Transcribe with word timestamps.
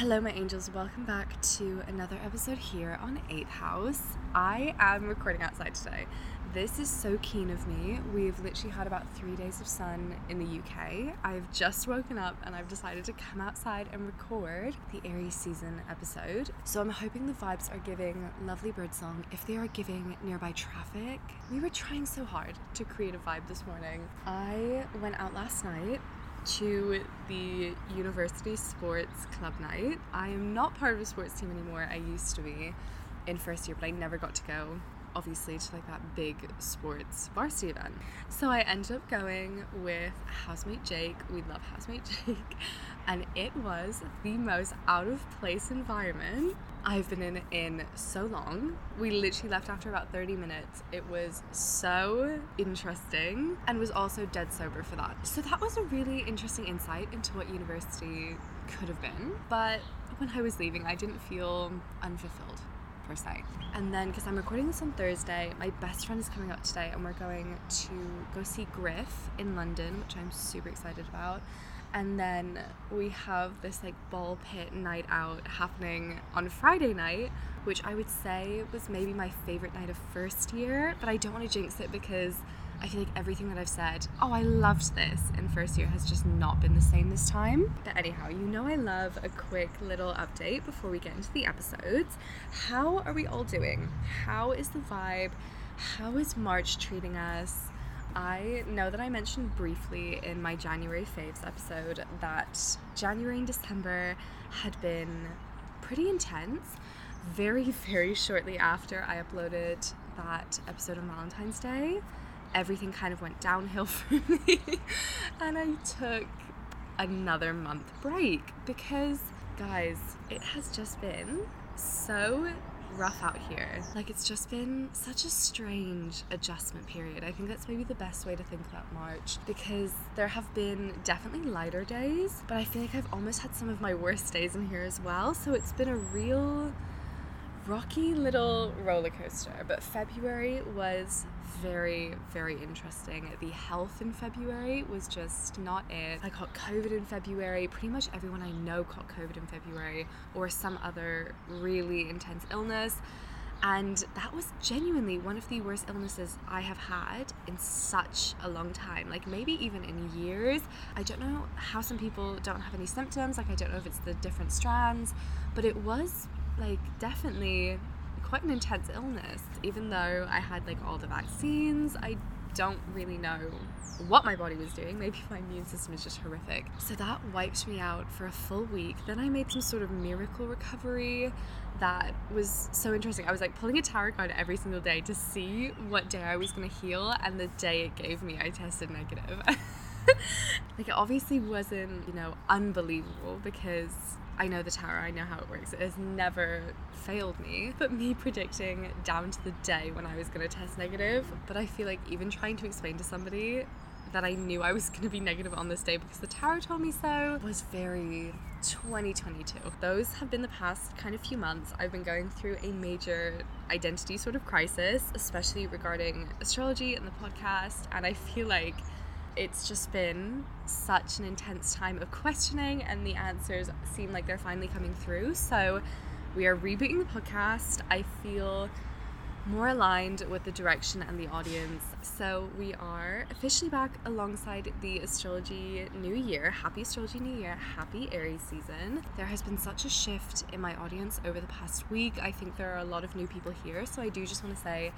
Hello, 0.00 0.20
my 0.20 0.30
angels. 0.32 0.70
Welcome 0.74 1.06
back 1.06 1.40
to 1.56 1.82
another 1.86 2.18
episode 2.22 2.58
here 2.58 2.98
on 3.00 3.18
8th 3.30 3.48
House. 3.48 4.02
I 4.34 4.74
am 4.78 5.08
recording 5.08 5.40
outside 5.40 5.74
today. 5.74 6.04
This 6.52 6.78
is 6.78 6.90
so 6.90 7.18
keen 7.22 7.48
of 7.48 7.66
me. 7.66 8.00
We've 8.14 8.38
literally 8.40 8.74
had 8.74 8.86
about 8.86 9.10
three 9.16 9.34
days 9.36 9.58
of 9.58 9.66
sun 9.66 10.14
in 10.28 10.38
the 10.38 10.58
UK. 10.58 11.14
I've 11.24 11.50
just 11.50 11.88
woken 11.88 12.18
up 12.18 12.36
and 12.44 12.54
I've 12.54 12.68
decided 12.68 13.04
to 13.04 13.14
come 13.14 13.40
outside 13.40 13.88
and 13.90 14.04
record 14.04 14.76
the 14.92 15.00
Aries 15.08 15.34
season 15.34 15.80
episode. 15.88 16.50
So 16.64 16.82
I'm 16.82 16.90
hoping 16.90 17.26
the 17.26 17.32
vibes 17.32 17.74
are 17.74 17.78
giving 17.78 18.28
lovely 18.44 18.72
birdsong. 18.72 19.24
If 19.32 19.46
they 19.46 19.56
are 19.56 19.68
giving 19.68 20.14
nearby 20.22 20.52
traffic, 20.52 21.20
we 21.50 21.58
were 21.58 21.70
trying 21.70 22.04
so 22.04 22.22
hard 22.22 22.52
to 22.74 22.84
create 22.84 23.14
a 23.14 23.18
vibe 23.18 23.48
this 23.48 23.66
morning. 23.66 24.06
I 24.26 24.84
went 25.00 25.18
out 25.18 25.32
last 25.32 25.64
night 25.64 26.02
to 26.46 27.04
the 27.28 27.72
university 27.94 28.56
sports 28.56 29.26
club 29.38 29.54
night. 29.60 29.98
I 30.12 30.28
am 30.28 30.54
not 30.54 30.74
part 30.78 30.94
of 30.94 31.00
a 31.00 31.06
sports 31.06 31.40
team 31.40 31.50
anymore. 31.50 31.88
I 31.90 31.96
used 31.96 32.34
to 32.36 32.42
be 32.42 32.72
in 33.26 33.38
first 33.38 33.66
year, 33.66 33.76
but 33.78 33.86
I 33.86 33.90
never 33.90 34.16
got 34.16 34.34
to 34.36 34.42
go 34.44 34.80
obviously 35.16 35.56
to 35.56 35.74
like 35.74 35.86
that 35.86 36.14
big 36.14 36.36
sports 36.58 37.30
varsity 37.34 37.70
event. 37.70 37.94
So 38.28 38.50
I 38.50 38.60
ended 38.60 38.96
up 38.96 39.08
going 39.08 39.64
with 39.82 40.12
housemate 40.26 40.84
Jake. 40.84 41.16
We 41.30 41.42
love 41.48 41.62
housemate 41.72 42.02
Jake. 42.26 42.36
And 43.06 43.24
it 43.34 43.56
was 43.56 44.02
the 44.22 44.32
most 44.32 44.74
out 44.86 45.08
of 45.08 45.24
place 45.40 45.70
environment 45.70 46.54
I've 46.88 47.10
been 47.10 47.20
in 47.20 47.40
in 47.50 47.84
so 47.96 48.26
long. 48.26 48.78
We 48.96 49.10
literally 49.10 49.50
left 49.50 49.68
after 49.68 49.88
about 49.88 50.12
30 50.12 50.36
minutes. 50.36 50.84
It 50.92 51.04
was 51.10 51.42
so 51.50 52.38
interesting 52.58 53.58
and 53.66 53.80
was 53.80 53.90
also 53.90 54.24
dead 54.26 54.52
sober 54.52 54.84
for 54.84 54.94
that. 54.94 55.26
So 55.26 55.40
that 55.40 55.60
was 55.60 55.76
a 55.76 55.82
really 55.82 56.20
interesting 56.20 56.68
insight 56.68 57.08
into 57.12 57.36
what 57.36 57.50
university 57.50 58.36
could 58.68 58.88
have 58.88 59.02
been. 59.02 59.32
But 59.50 59.80
when 60.18 60.30
I 60.30 60.42
was 60.42 60.60
leaving, 60.60 60.86
I 60.86 60.94
didn't 60.94 61.18
feel 61.18 61.72
unfulfilled 62.02 62.60
per 63.08 63.16
se. 63.16 63.42
And 63.74 63.92
then, 63.92 64.10
because 64.10 64.28
I'm 64.28 64.36
recording 64.36 64.68
this 64.68 64.80
on 64.80 64.92
Thursday, 64.92 65.50
my 65.58 65.70
best 65.80 66.06
friend 66.06 66.20
is 66.20 66.28
coming 66.28 66.52
up 66.52 66.62
today, 66.62 66.90
and 66.92 67.04
we're 67.04 67.12
going 67.14 67.58
to 67.68 67.90
go 68.32 68.44
see 68.44 68.66
Griff 68.72 69.28
in 69.38 69.56
London, 69.56 70.00
which 70.00 70.16
I'm 70.16 70.30
super 70.30 70.68
excited 70.68 71.06
about. 71.08 71.42
And 71.96 72.20
then 72.20 72.58
we 72.92 73.08
have 73.08 73.62
this 73.62 73.82
like 73.82 73.94
ball 74.10 74.36
pit 74.52 74.74
night 74.74 75.06
out 75.08 75.48
happening 75.48 76.20
on 76.34 76.46
Friday 76.50 76.92
night, 76.92 77.32
which 77.64 77.82
I 77.84 77.94
would 77.94 78.10
say 78.10 78.64
was 78.70 78.90
maybe 78.90 79.14
my 79.14 79.30
favorite 79.46 79.72
night 79.72 79.88
of 79.88 79.96
first 80.12 80.52
year, 80.52 80.94
but 81.00 81.08
I 81.08 81.16
don't 81.16 81.32
want 81.32 81.50
to 81.50 81.50
jinx 81.50 81.80
it 81.80 81.90
because 81.90 82.34
I 82.82 82.88
feel 82.88 83.00
like 83.00 83.08
everything 83.16 83.48
that 83.48 83.56
I've 83.56 83.66
said, 83.66 84.06
oh, 84.20 84.30
I 84.30 84.42
loved 84.42 84.94
this 84.94 85.22
in 85.38 85.48
first 85.48 85.78
year, 85.78 85.86
has 85.86 86.04
just 86.04 86.26
not 86.26 86.60
been 86.60 86.74
the 86.74 86.82
same 86.82 87.08
this 87.08 87.30
time. 87.30 87.74
But 87.82 87.96
anyhow, 87.96 88.28
you 88.28 88.36
know, 88.36 88.66
I 88.66 88.74
love 88.74 89.18
a 89.22 89.30
quick 89.30 89.70
little 89.80 90.12
update 90.12 90.66
before 90.66 90.90
we 90.90 90.98
get 90.98 91.16
into 91.16 91.32
the 91.32 91.46
episodes. 91.46 92.18
How 92.68 92.98
are 93.06 93.14
we 93.14 93.26
all 93.26 93.44
doing? 93.44 93.88
How 94.26 94.52
is 94.52 94.68
the 94.68 94.80
vibe? 94.80 95.30
How 95.78 96.14
is 96.18 96.36
March 96.36 96.76
treating 96.76 97.16
us? 97.16 97.68
I 98.16 98.64
know 98.66 98.88
that 98.88 98.98
I 98.98 99.10
mentioned 99.10 99.54
briefly 99.56 100.20
in 100.22 100.40
my 100.40 100.56
January 100.56 101.04
faves 101.04 101.46
episode 101.46 102.02
that 102.22 102.78
January 102.94 103.36
and 103.36 103.46
December 103.46 104.16
had 104.62 104.80
been 104.80 105.28
pretty 105.82 106.08
intense. 106.08 106.66
Very, 107.34 107.64
very 107.86 108.14
shortly 108.14 108.56
after 108.56 109.04
I 109.06 109.22
uploaded 109.22 109.92
that 110.16 110.58
episode 110.66 110.96
on 110.96 111.08
Valentine's 111.08 111.60
Day, 111.60 112.00
everything 112.54 112.90
kind 112.90 113.12
of 113.12 113.20
went 113.20 113.38
downhill 113.38 113.84
for 113.84 114.14
me. 114.14 114.60
and 115.38 115.58
I 115.58 115.74
took 115.84 116.26
another 116.98 117.52
month 117.52 117.92
break 118.00 118.40
because, 118.64 119.18
guys, 119.58 119.98
it 120.30 120.42
has 120.42 120.74
just 120.74 120.98
been 121.02 121.40
so 121.76 122.48
rough 122.96 123.22
out 123.22 123.38
here. 123.48 123.82
Like, 123.94 124.10
it's 124.10 124.26
just 124.26 124.50
been 124.50 124.88
such 124.92 125.24
a 125.24 125.30
strange 125.30 126.22
adjustment 126.30 126.86
period. 126.86 127.24
I 127.24 127.32
think 127.32 127.48
that's 127.48 127.68
maybe 127.68 127.84
the 127.84 127.94
best 127.94 128.26
way 128.26 128.36
to 128.36 128.42
think 128.42 128.62
about 128.70 128.92
March 128.92 129.38
because 129.46 129.92
there 130.14 130.28
have 130.28 130.52
been 130.54 130.94
definitely 131.04 131.48
lighter 131.48 131.84
days, 131.84 132.42
but 132.48 132.56
I 132.56 132.64
feel 132.64 132.82
like 132.82 132.94
I've 132.94 133.12
almost 133.12 133.40
had 133.40 133.54
some 133.54 133.68
of 133.68 133.80
my 133.80 133.94
worst 133.94 134.32
days 134.32 134.54
in 134.56 134.68
here 134.68 134.82
as 134.82 135.00
well. 135.00 135.34
So 135.34 135.52
it's 135.52 135.72
been 135.72 135.88
a 135.88 135.96
real 135.96 136.72
rocky 137.66 138.14
little 138.14 138.72
roller 138.82 139.10
coaster. 139.10 139.64
But 139.66 139.82
February 139.82 140.62
was 140.74 141.26
very, 141.62 142.14
very 142.32 142.54
interesting. 142.62 143.30
The 143.40 143.50
health 143.50 144.00
in 144.00 144.12
February 144.12 144.84
was 144.84 145.08
just 145.08 145.58
not 145.58 145.84
it. 145.90 146.20
I 146.22 146.30
caught 146.30 146.54
COVID 146.54 146.92
in 146.92 147.04
February. 147.04 147.66
Pretty 147.68 147.88
much 147.88 148.08
everyone 148.14 148.42
I 148.42 148.50
know 148.50 148.84
caught 148.84 149.08
COVID 149.08 149.36
in 149.36 149.46
February 149.46 150.06
or 150.34 150.48
some 150.48 150.78
other 150.82 151.34
really 151.48 152.08
intense 152.08 152.44
illness. 152.50 152.96
And 153.62 154.04
that 154.14 154.34
was 154.34 154.52
genuinely 154.62 155.18
one 155.18 155.38
of 155.38 155.48
the 155.48 155.62
worst 155.62 155.86
illnesses 155.88 156.36
I 156.46 156.60
have 156.60 156.76
had 156.76 157.32
in 157.46 157.58
such 157.58 158.34
a 158.42 158.48
long 158.50 158.72
time, 158.72 159.08
like 159.08 159.26
maybe 159.26 159.52
even 159.64 159.82
in 159.82 160.10
years. 160.14 160.60
I 160.94 161.02
don't 161.02 161.20
know 161.20 161.44
how 161.54 161.80
some 161.80 161.98
people 161.98 162.36
don't 162.42 162.60
have 162.60 162.74
any 162.74 162.84
symptoms, 162.84 163.38
like, 163.38 163.48
I 163.48 163.54
don't 163.54 163.72
know 163.72 163.78
if 163.78 163.86
it's 163.86 163.98
the 164.00 164.12
different 164.14 164.52
strands, 164.52 165.14
but 165.54 165.64
it 165.64 165.74
was 165.74 166.28
like 166.58 166.78
definitely 166.98 167.78
quite 168.22 168.42
an 168.42 168.50
intense 168.50 168.88
illness. 168.92 169.42
Even 169.62 169.90
though 169.90 170.26
I 170.28 170.40
had 170.40 170.66
like 170.66 170.78
all 170.84 170.98
the 170.98 171.06
vaccines, 171.06 171.96
I 171.96 172.16
don't 172.54 172.80
really 172.94 173.18
know 173.18 173.38
what 174.08 174.24
my 174.24 174.34
body 174.34 174.54
was 174.56 174.72
doing. 174.72 174.98
Maybe 174.98 175.18
my 175.30 175.38
immune 175.38 175.66
system 175.66 175.94
is 175.94 176.02
just 176.02 176.18
horrific. 176.18 176.64
So 176.78 176.94
that 176.94 177.20
wiped 177.32 177.66
me 177.66 177.80
out 177.80 178.10
for 178.10 178.26
a 178.26 178.32
full 178.32 178.64
week. 178.64 178.96
Then 179.06 179.18
I 179.18 179.28
made 179.28 179.50
some 179.52 179.60
sort 179.60 179.82
of 179.82 179.90
miracle 179.90 180.46
recovery 180.46 181.32
that 181.80 182.14
was 182.32 182.68
so 182.72 182.94
interesting. 182.94 183.26
I 183.28 183.32
was 183.32 183.40
like 183.40 183.54
pulling 183.56 183.78
a 183.78 183.82
tarot 183.82 184.12
card 184.12 184.32
every 184.36 184.56
single 184.56 184.80
day 184.80 185.02
to 185.02 185.14
see 185.14 185.68
what 185.88 186.08
day 186.08 186.22
I 186.22 186.36
was 186.36 186.52
going 186.52 186.68
to 186.68 186.74
heal, 186.74 187.14
and 187.22 187.38
the 187.38 187.48
day 187.58 187.82
it 187.82 187.96
gave 187.96 188.22
me, 188.22 188.38
I 188.40 188.48
tested 188.48 188.90
negative. 188.90 189.42
like 190.78 190.88
it 190.88 190.94
obviously 190.94 191.40
wasn't, 191.40 192.06
you 192.06 192.14
know, 192.14 192.34
unbelievable 192.48 193.40
because 193.42 193.92
I 194.38 194.48
know 194.48 194.62
the 194.62 194.70
tarot, 194.70 195.00
I 195.00 195.10
know 195.10 195.24
how 195.24 195.38
it 195.38 195.48
works. 195.48 195.72
It 195.72 195.80
has 195.80 195.96
never 195.96 196.62
failed 196.92 197.38
me, 197.40 197.72
but 197.78 197.92
me 197.92 198.14
predicting 198.14 198.92
down 199.04 199.30
to 199.30 199.44
the 199.44 199.52
day 199.62 199.90
when 199.92 200.06
I 200.06 200.16
was 200.16 200.28
going 200.28 200.46
to 200.46 200.54
test 200.54 200.76
negative. 200.76 201.26
But 201.46 201.56
I 201.56 201.66
feel 201.66 201.86
like 201.86 202.00
even 202.10 202.30
trying 202.30 202.56
to 202.56 202.66
explain 202.66 202.98
to 202.98 203.04
somebody 203.04 203.64
that 204.12 204.24
I 204.24 204.34
knew 204.34 204.62
I 204.62 204.72
was 204.72 204.88
going 204.90 205.02
to 205.02 205.08
be 205.08 205.20
negative 205.20 205.54
on 205.54 205.68
this 205.68 205.82
day 205.82 205.96
because 205.96 206.18
the 206.18 206.26
tarot 206.26 206.60
told 206.60 206.80
me 206.80 206.92
so 206.92 207.40
was 207.42 207.62
very 207.62 208.32
2022. 208.62 209.58
Those 209.80 210.14
have 210.14 210.30
been 210.30 210.42
the 210.42 210.48
past 210.48 210.96
kind 210.96 211.14
of 211.14 211.20
few 211.20 211.36
months. 211.36 211.72
I've 211.78 211.92
been 211.92 212.02
going 212.02 212.30
through 212.30 212.56
a 212.62 212.68
major 212.68 213.34
identity 213.70 214.16
sort 214.16 214.36
of 214.36 214.44
crisis, 214.44 215.02
especially 215.14 215.66
regarding 215.66 216.28
astrology 216.40 216.94
and 216.94 217.06
the 217.06 217.12
podcast, 217.22 217.86
and 217.92 218.06
I 218.06 218.12
feel 218.12 218.46
like 218.46 218.76
it's 219.36 219.68
just 219.68 219.92
been 219.92 220.44
such 220.64 221.18
an 221.18 221.24
intense 221.24 221.74
time 221.74 222.00
of 222.00 222.10
questioning, 222.10 222.82
and 222.82 223.06
the 223.06 223.14
answers 223.14 223.68
seem 223.94 224.12
like 224.12 224.26
they're 224.26 224.38
finally 224.38 224.68
coming 224.68 224.94
through. 224.94 225.34
So, 225.34 225.82
we 226.34 226.46
are 226.46 226.56
rebooting 226.56 226.98
the 226.98 227.20
podcast. 227.20 227.80
I 227.90 228.02
feel 228.22 228.68
more 229.46 229.68
aligned 229.68 230.22
with 230.28 230.42
the 230.42 230.50
direction 230.50 231.02
and 231.02 231.20
the 231.20 231.28
audience. 231.28 231.84
So, 232.02 232.48
we 232.58 232.74
are 232.74 233.26
officially 233.30 233.70
back 233.70 233.90
alongside 234.06 234.72
the 234.80 234.98
Astrology 235.00 235.86
New 236.00 236.14
Year. 236.14 236.50
Happy 236.50 236.82
Astrology 236.82 237.20
New 237.20 237.36
Year. 237.38 237.56
Happy 237.76 238.08
Aries 238.12 238.40
season. 238.40 239.04
There 239.16 239.26
has 239.26 239.42
been 239.42 239.58
such 239.58 239.84
a 239.84 239.90
shift 239.90 240.44
in 240.52 240.60
my 240.60 240.74
audience 240.76 241.20
over 241.24 241.40
the 241.40 241.46
past 241.46 241.88
week. 241.90 242.14
I 242.20 242.32
think 242.32 242.56
there 242.56 242.74
are 242.74 242.78
a 242.78 242.84
lot 242.84 243.04
of 243.04 243.14
new 243.14 243.26
people 243.26 243.52
here. 243.62 243.84
So, 243.86 244.00
I 244.00 244.08
do 244.08 244.26
just 244.26 244.42
want 244.42 244.56
to 244.56 244.62
say 244.62 244.92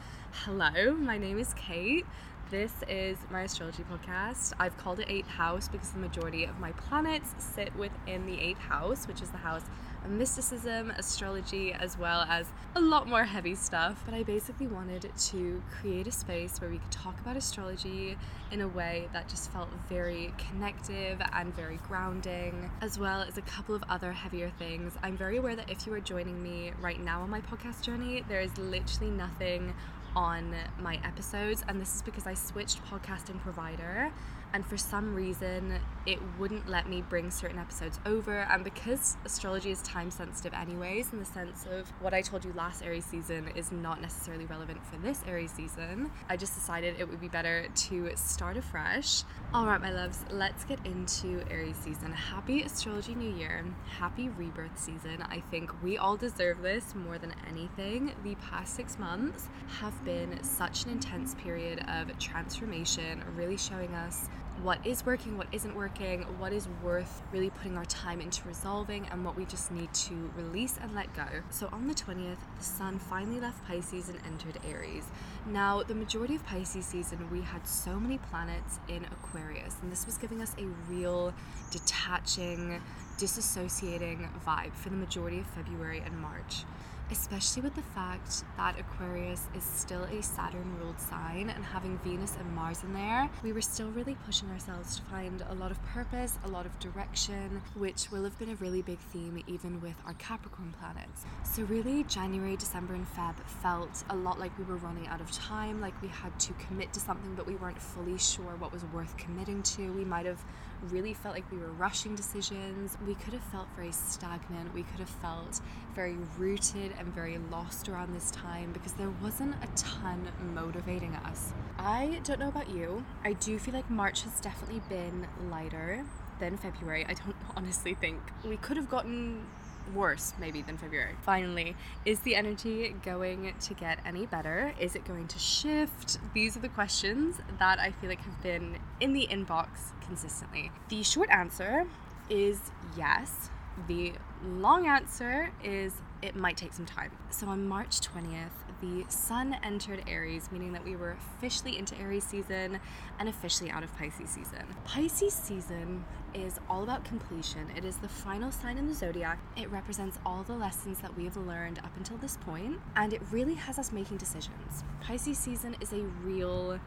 hello. 0.45 0.95
My 0.95 1.19
name 1.19 1.39
is 1.39 1.53
Kate. 1.55 2.07
This 2.51 2.73
is 2.89 3.19
my 3.31 3.43
astrology 3.43 3.85
podcast. 3.93 4.55
I've 4.59 4.75
called 4.79 5.01
it 5.01 5.09
8th 5.09 5.27
house 5.27 5.69
because 5.69 5.91
the 5.91 5.99
majority 5.99 6.45
of 6.45 6.59
my 6.59 6.73
planets 6.73 7.35
sit 7.37 7.77
within 7.77 8.25
the 8.25 8.39
8th 8.39 8.59
house, 8.59 9.07
which 9.07 9.21
is 9.21 9.29
the 9.29 9.37
house 9.37 9.65
of 10.03 10.11
mysticism, 10.11 10.91
astrology, 10.93 11.75
as 11.75 11.99
well 11.99 12.23
as 12.23 12.47
a 12.75 12.81
lot 12.81 13.07
more 13.07 13.25
heavy 13.25 13.55
stuff. 13.55 14.01
But 14.07 14.15
I 14.15 14.23
basically 14.23 14.67
wanted 14.67 15.11
to 15.15 15.63
create 15.79 16.07
a 16.07 16.13
space 16.13 16.59
where 16.59 16.71
we 16.71 16.79
could 16.79 16.91
talk 16.91 17.21
about 17.21 17.37
astrology 17.37 18.17
in 18.51 18.63
a 18.63 18.69
way 18.69 19.11
that 19.13 19.29
just 19.29 19.53
felt 19.53 19.69
very 19.87 20.33
connective 20.39 21.21
and 21.35 21.55
very 21.55 21.79
grounding, 21.87 22.71
as 22.81 22.99
well 22.99 23.21
as 23.21 23.37
a 23.37 23.43
couple 23.43 23.75
of 23.75 23.85
other 23.91 24.13
heavier 24.13 24.51
things. 24.59 24.95
I'm 25.03 25.19
very 25.19 25.37
aware 25.37 25.55
that 25.55 25.69
if 25.69 25.87
you 25.87 25.93
are 25.93 26.01
joining 26.01 26.43
me 26.43 26.73
right 26.81 26.99
now 26.99 27.21
on 27.21 27.29
my 27.29 27.43
podcast 27.43 27.83
journey, 27.83 28.25
there 28.27 28.41
is 28.41 28.57
literally 28.57 29.11
nothing 29.11 29.75
on 30.19 30.53
my 30.81 30.99
episodes, 31.05 31.63
and 31.69 31.81
this 31.81 31.95
is 31.95 32.03
because 32.03 32.27
I 32.27 32.35
switched 32.35 32.85
podcasting 32.85 33.41
provider 33.41 34.11
and 34.53 34.65
for 34.67 34.77
some 34.77 35.15
reason 35.15 35.79
it 36.07 36.19
wouldn't 36.39 36.67
let 36.69 36.89
me 36.89 37.03
bring 37.03 37.31
certain 37.31 37.59
episodes 37.59 38.01
over. 38.07 38.41
And 38.51 38.65
because 38.65 39.19
astrology 39.27 39.71
is 39.71 39.83
time 39.83 40.11
sensitive, 40.11 40.55
anyways, 40.55 41.13
in 41.13 41.19
the 41.19 41.25
sense 41.27 41.67
of 41.71 41.91
what 42.01 42.15
I 42.15 42.23
told 42.23 42.47
you 42.47 42.53
last 42.55 42.83
Aries 42.83 43.05
season 43.05 43.49
is 43.55 43.71
not 43.71 44.01
necessarily 44.01 44.47
relevant 44.47 44.85
for 44.87 44.97
this 44.97 45.23
Aries 45.27 45.53
season, 45.53 46.11
I 46.31 46.39
just 46.39 46.55
decided 46.55 46.99
it 46.99 47.07
would 47.07 47.21
be 47.21 47.29
better 47.29 47.67
to 47.75 48.11
start 48.15 48.57
afresh. 48.57 49.25
All 49.53 49.67
right, 49.67 49.81
my 49.81 49.91
loves, 49.91 50.25
let's 50.31 50.65
get 50.65 50.79
into 50.87 51.45
Aries 51.51 51.77
season. 51.77 52.11
Happy 52.13 52.63
astrology 52.63 53.15
new 53.15 53.31
year, 53.31 53.65
happy 53.99 54.31
rebirth 54.31 54.79
season. 54.79 55.23
I 55.29 55.43
think 55.51 55.71
we 55.83 55.99
all 55.99 56.17
deserve 56.17 56.63
this 56.63 56.95
more 56.95 57.19
than 57.19 57.35
anything. 57.47 58.15
The 58.25 58.35
past 58.37 58.75
six 58.75 58.99
months 58.99 59.49
have 59.81 60.03
been 60.07 60.43
such 60.43 60.85
an 60.85 60.91
intense 60.93 61.35
period 61.35 61.85
of 61.87 62.19
transformation, 62.19 63.23
really 63.37 63.59
showing 63.59 63.95
us 63.95 64.29
what 64.63 64.85
is 64.85 65.07
working, 65.07 65.37
what 65.37 65.47
isn't 65.53 65.75
working, 65.77 66.23
what 66.39 66.53
is 66.53 66.69
worth 66.83 67.23
really 67.33 67.51
putting 67.51 67.77
our 67.77 67.85
time 67.85 68.21
into 68.21 68.47
resolving, 68.47 69.07
and 69.11 69.25
what 69.25 69.37
we 69.37 69.45
just 69.45 69.71
need 69.71 69.93
to 69.95 70.31
release 70.37 70.79
and 70.81 70.95
let 70.95 71.15
go. 71.15 71.27
So 71.51 71.69
on 71.73 71.87
the 71.87 71.95
20th, 71.95 72.39
the 72.59 72.65
sun 72.65 72.99
finally 72.99 73.41
left 73.41 73.65
Pisces 73.67 74.09
and 74.09 74.19
entered 74.27 74.59
Aries. 74.69 75.05
Now, 75.47 75.83
the 75.83 75.95
majority 75.95 76.35
of 76.35 76.45
Pisces 76.45 76.87
season, 76.87 77.31
we 77.31 77.41
had 77.41 77.67
so 77.67 78.01
many 78.01 78.19
planets 78.19 78.81
in 78.89 79.05
Aquarius, 79.05 79.77
and 79.83 79.93
this 79.93 80.07
was 80.07 80.19
giving 80.19 80.43
us 80.43 80.55
a 80.59 80.65
real 80.91 81.33
detaching, 81.71 82.81
disassociating 83.17 84.29
vibe 84.45 84.75
for 84.75 84.89
the 84.89 84.97
majority 84.97 85.39
of 85.39 85.47
February 85.47 86.03
and 86.05 86.19
March 86.19 86.65
especially 87.11 87.63
with 87.63 87.75
the 87.75 87.83
fact 87.83 88.45
that 88.57 88.79
Aquarius 88.79 89.47
is 89.55 89.65
still 89.65 90.03
a 90.05 90.23
Saturn 90.23 90.77
ruled 90.81 91.01
sign 91.01 91.51
and 91.51 91.65
having 91.65 91.99
Venus 91.99 92.37
and 92.39 92.55
Mars 92.55 92.83
in 92.83 92.93
there, 92.93 93.29
we 93.43 93.53
were 93.53 93.61
still 93.61 93.91
really 93.91 94.17
pushing 94.27 94.51
ourselves 94.51 94.97
to 94.97 95.03
find 95.03 95.43
a 95.49 95.55
lot 95.55 95.71
of 95.71 95.83
purpose, 95.87 96.39
a 96.45 96.49
lot 96.49 96.67
of 96.67 96.79
direction, 96.79 97.63
which 97.75 98.11
will 98.11 98.25
have 98.25 98.39
been 98.39 98.51
a 98.51 98.57
really 98.57 98.83
big 98.83 98.99
theme 98.99 99.43
even 99.47 99.81
with 99.81 99.95
our 100.07 100.15
Capricorn 100.15 100.75
planets. 100.81 101.25
So, 101.45 101.63
really, 101.65 102.05
January, 102.05 102.57
December, 102.57 102.95
and 102.95 103.07
Feb 103.15 103.37
felt 103.63 104.05
a 104.11 104.17
lot 104.17 104.39
like 104.39 104.57
we 104.59 104.65
were 104.65 104.77
running 104.77 105.07
out 105.09 105.21
of 105.21 105.31
time, 105.33 105.81
like 105.81 106.01
we 106.03 106.09
had 106.09 106.39
to 106.41 106.53
commit 106.55 106.93
to 106.93 107.01
something, 107.01 107.35
but 107.35 107.47
we 107.47 107.55
weren't 107.57 107.81
fully 107.81 108.19
sure 108.19 108.57
what 108.59 108.73
was 108.73 108.85
worth 108.87 109.17
committing 109.17 109.63
to. 109.63 109.93
We 109.93 110.05
might 110.05 110.27
have 110.27 110.45
really 110.91 111.15
felt 111.15 111.35
like 111.35 111.51
we 111.51 111.59
were 111.59 111.73
rushing 111.73 112.15
decisions. 112.15 112.97
We 113.07 113.15
could 113.15 113.33
have 113.33 113.43
felt 113.45 113.69
very 113.77 113.93
stagnant. 113.93 114.75
We 114.75 114.83
could 114.85 115.01
have 115.01 115.09
felt 115.09 115.61
very 115.95 116.17
rooted 116.37 116.93
and 116.99 117.13
very 117.15 117.39
lost 117.51 117.89
around 117.89 118.15
this 118.15 118.31
time 118.31 118.73
because 118.73 118.93
there 118.93 119.11
wasn't 119.23 119.55
a 119.63 119.67
ton 119.77 120.29
motivating 120.55 121.15
us. 121.15 121.53
I 121.79 122.21
don't 122.25 122.39
know 122.39 122.49
about 122.49 122.71
you. 122.71 123.05
I 123.25 123.33
do 123.35 123.59
feel 123.59 123.75
like 123.75 123.91
March 123.91 124.23
has 124.23 124.41
definitely 124.41 124.81
been 124.89 125.27
lighter 125.51 126.05
than 126.39 126.57
February. 126.57 127.05
I 127.09 127.15
don't 127.15 127.37
honestly 127.57 127.95
think 127.95 128.19
we 128.45 128.57
could 128.57 128.77
have 128.77 128.89
gotten 128.89 129.45
worse 129.95 130.35
maybe 130.39 130.63
than 130.63 130.77
February. 130.77 131.15
Finally, 131.23 131.77
is 132.05 132.21
the 132.21 132.35
energy 132.35 132.95
going 133.05 133.55
to 133.61 133.75
get 133.75 133.99
any 134.05 134.27
better? 134.27 134.75
Is 134.81 134.95
it 134.95 135.05
going 135.05 135.29
to 135.29 135.39
shift? 135.39 136.19
These 136.35 136.57
are 136.57 136.61
the 136.61 136.69
questions 136.69 137.37
that 137.59 137.79
I 137.79 137.93
feel 137.93 138.09
like 138.11 138.21
have 138.23 138.43
been 138.43 138.79
in 139.01 139.13
the 139.13 139.27
inbox 139.31 139.93
consistently. 140.07 140.71
The 140.89 141.03
short 141.03 141.31
answer 141.31 141.87
is 142.29 142.61
yes. 142.97 143.51
The 143.87 144.13
long 144.45 144.87
answer 144.87 145.51
is 145.63 145.95
it 146.23 146.35
might 146.35 146.57
take 146.57 146.73
some 146.73 146.87
time. 146.87 147.13
So 147.31 147.47
on 147.47 147.69
March 147.69 148.01
20th, 148.01 148.51
the 148.81 149.05
sun 149.09 149.57
entered 149.63 150.05
Aries, 150.07 150.51
meaning 150.53 150.73
that 150.73 150.85
we 150.85 150.97
were 150.97 151.17
officially 151.37 151.79
into 151.79 151.99
Aries 151.99 152.25
season 152.25 152.81
and 153.19 153.29
officially 153.29 153.71
out 153.71 153.83
of 153.83 153.97
Pisces 153.97 154.31
season. 154.31 154.65
Pisces 154.85 155.35
season 155.35 156.05
is 156.35 156.59
all 156.69 156.83
about 156.83 157.05
completion. 157.05 157.71
It 157.77 157.85
is 157.85 157.97
the 157.97 158.09
final 158.09 158.51
sign 158.51 158.79
in 158.79 158.87
the 158.87 158.95
zodiac. 158.95 159.39
It 159.57 159.71
represents 159.71 160.19
all 160.25 160.43
the 160.43 160.55
lessons 160.55 161.01
that 161.01 161.17
we 161.17 161.25
have 161.25 161.37
learned 161.37 161.79
up 161.79 161.97
until 161.97 162.17
this 162.19 162.37
point, 162.39 162.79
and 162.97 163.13
it 163.13 163.23
really 163.31 163.55
has 163.55 163.79
us 163.79 163.93
making 163.93 164.17
decisions. 164.17 164.85
Pisces 165.01 165.39
season 165.39 165.77
is 165.81 165.93
a 165.93 166.03
real 166.25 166.79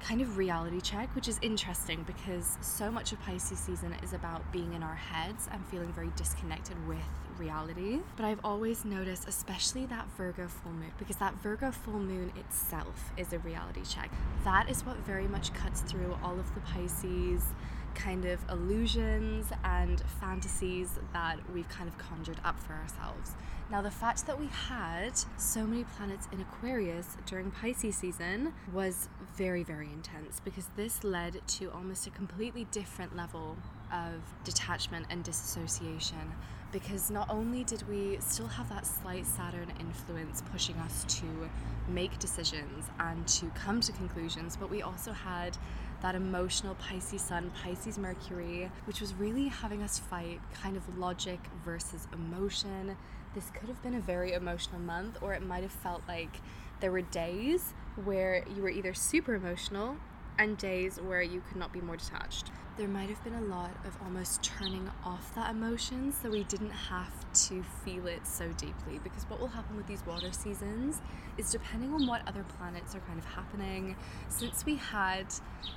kind 0.00 0.20
of 0.20 0.38
reality 0.38 0.80
check, 0.80 1.12
which 1.14 1.28
is 1.28 1.38
interesting 1.42 2.04
because 2.06 2.56
so 2.60 2.90
much 2.90 3.12
of 3.12 3.20
Pisces 3.20 3.58
season 3.58 3.94
is 4.02 4.12
about 4.12 4.50
being 4.52 4.72
in 4.74 4.82
our 4.82 4.94
heads 4.94 5.48
and 5.52 5.64
feeling 5.66 5.92
very 5.92 6.10
disconnected 6.16 6.76
with 6.86 6.98
reality. 7.38 8.00
But 8.16 8.26
I've 8.26 8.40
always 8.44 8.84
noticed, 8.84 9.28
especially 9.28 9.86
that 9.86 10.06
Virgo 10.16 10.48
full 10.48 10.72
moon, 10.72 10.92
because 10.98 11.16
that 11.16 11.34
Virgo 11.42 11.70
full 11.70 11.98
moon 11.98 12.32
itself 12.36 13.12
is 13.16 13.32
a 13.32 13.38
reality 13.40 13.82
check. 13.88 14.10
That 14.44 14.68
is 14.70 14.84
what 14.84 14.96
very 14.98 15.26
much 15.28 15.52
cuts 15.54 15.80
through 15.82 16.16
all 16.22 16.38
of 16.38 16.54
the 16.54 16.60
Pisces 16.60 17.42
kind 17.98 18.24
of 18.24 18.40
illusions 18.50 19.46
and 19.64 20.02
fantasies 20.20 20.98
that 21.12 21.38
we've 21.52 21.68
kind 21.68 21.88
of 21.88 21.98
conjured 21.98 22.40
up 22.44 22.58
for 22.58 22.72
ourselves. 22.72 23.32
Now, 23.70 23.82
the 23.82 23.90
fact 23.90 24.26
that 24.26 24.40
we 24.40 24.46
had 24.46 25.12
so 25.36 25.66
many 25.66 25.84
planets 25.84 26.26
in 26.32 26.40
Aquarius 26.40 27.18
during 27.26 27.50
Pisces 27.50 27.96
season 27.96 28.54
was 28.72 29.10
very, 29.36 29.62
very 29.62 29.88
intense 29.92 30.40
because 30.40 30.68
this 30.74 31.04
led 31.04 31.46
to 31.46 31.70
almost 31.72 32.06
a 32.06 32.10
completely 32.10 32.66
different 32.70 33.14
level 33.14 33.58
of 33.92 34.22
detachment 34.44 35.06
and 35.10 35.22
disassociation. 35.22 36.32
Because 36.72 37.10
not 37.10 37.28
only 37.28 37.64
did 37.64 37.86
we 37.88 38.18
still 38.20 38.46
have 38.46 38.68
that 38.70 38.86
slight 38.86 39.26
Saturn 39.26 39.72
influence 39.80 40.42
pushing 40.50 40.76
us 40.76 41.04
to 41.20 41.26
make 41.88 42.18
decisions 42.18 42.86
and 43.00 43.26
to 43.28 43.46
come 43.54 43.80
to 43.80 43.92
conclusions, 43.92 44.56
but 44.56 44.70
we 44.70 44.80
also 44.82 45.12
had 45.12 45.56
that 46.02 46.14
emotional 46.14 46.74
Pisces 46.76 47.22
Sun, 47.22 47.50
Pisces 47.62 47.98
Mercury, 47.98 48.70
which 48.84 49.00
was 49.00 49.14
really 49.14 49.48
having 49.48 49.82
us 49.82 49.98
fight 49.98 50.40
kind 50.54 50.76
of 50.76 50.98
logic 50.98 51.40
versus 51.64 52.06
emotion. 52.12 52.96
This 53.34 53.50
could 53.50 53.68
have 53.68 53.82
been 53.82 53.94
a 53.94 54.00
very 54.00 54.32
emotional 54.32 54.80
month, 54.80 55.18
or 55.20 55.34
it 55.34 55.42
might 55.42 55.62
have 55.62 55.72
felt 55.72 56.02
like 56.06 56.40
there 56.80 56.92
were 56.92 57.02
days 57.02 57.74
where 58.04 58.44
you 58.54 58.62
were 58.62 58.70
either 58.70 58.94
super 58.94 59.34
emotional 59.34 59.96
and 60.38 60.56
days 60.56 61.00
where 61.00 61.22
you 61.22 61.42
could 61.48 61.56
not 61.56 61.72
be 61.72 61.80
more 61.80 61.96
detached. 61.96 62.50
There 62.76 62.88
might 62.88 63.08
have 63.08 63.22
been 63.24 63.34
a 63.34 63.40
lot 63.40 63.72
of 63.84 63.96
almost 64.04 64.42
turning 64.42 64.88
off 65.04 65.34
that 65.34 65.50
emotion 65.50 66.12
so 66.12 66.30
we 66.30 66.44
didn't 66.44 66.70
have 66.70 67.12
to 67.48 67.64
feel 67.84 68.06
it 68.06 68.24
so 68.24 68.48
deeply. 68.56 69.00
Because 69.02 69.24
what 69.24 69.40
will 69.40 69.48
happen 69.48 69.76
with 69.76 69.88
these 69.88 70.06
water 70.06 70.30
seasons 70.30 71.00
is 71.36 71.50
depending 71.50 71.92
on 71.92 72.06
what 72.06 72.26
other 72.28 72.44
planets 72.56 72.94
are 72.94 73.00
kind 73.00 73.18
of 73.18 73.24
happening, 73.24 73.96
since 74.28 74.64
we 74.64 74.76
had 74.76 75.26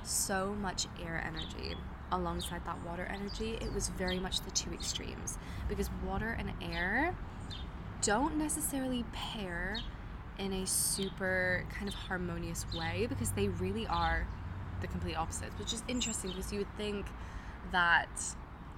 so 0.04 0.54
much 0.60 0.86
air 1.04 1.22
energy 1.26 1.76
alongside 2.12 2.64
that 2.64 2.84
water 2.84 3.10
energy, 3.12 3.58
it 3.60 3.72
was 3.72 3.88
very 3.88 4.20
much 4.20 4.42
the 4.42 4.50
two 4.52 4.72
extremes. 4.72 5.38
Because 5.68 5.90
water 6.06 6.36
and 6.38 6.52
air 6.62 7.16
don't 8.00 8.36
necessarily 8.36 9.04
pair 9.12 9.78
in 10.38 10.52
a 10.52 10.66
super 10.66 11.64
kind 11.76 11.88
of 11.88 11.94
harmonious 11.94 12.66
way 12.76 13.06
because 13.08 13.32
they 13.32 13.48
really 13.48 13.86
are 13.86 14.26
the 14.82 14.88
complete 14.88 15.16
opposites, 15.16 15.58
which 15.58 15.72
is 15.72 15.82
interesting 15.88 16.30
because 16.30 16.52
you 16.52 16.58
would 16.58 16.76
think 16.76 17.06
that 17.70 18.08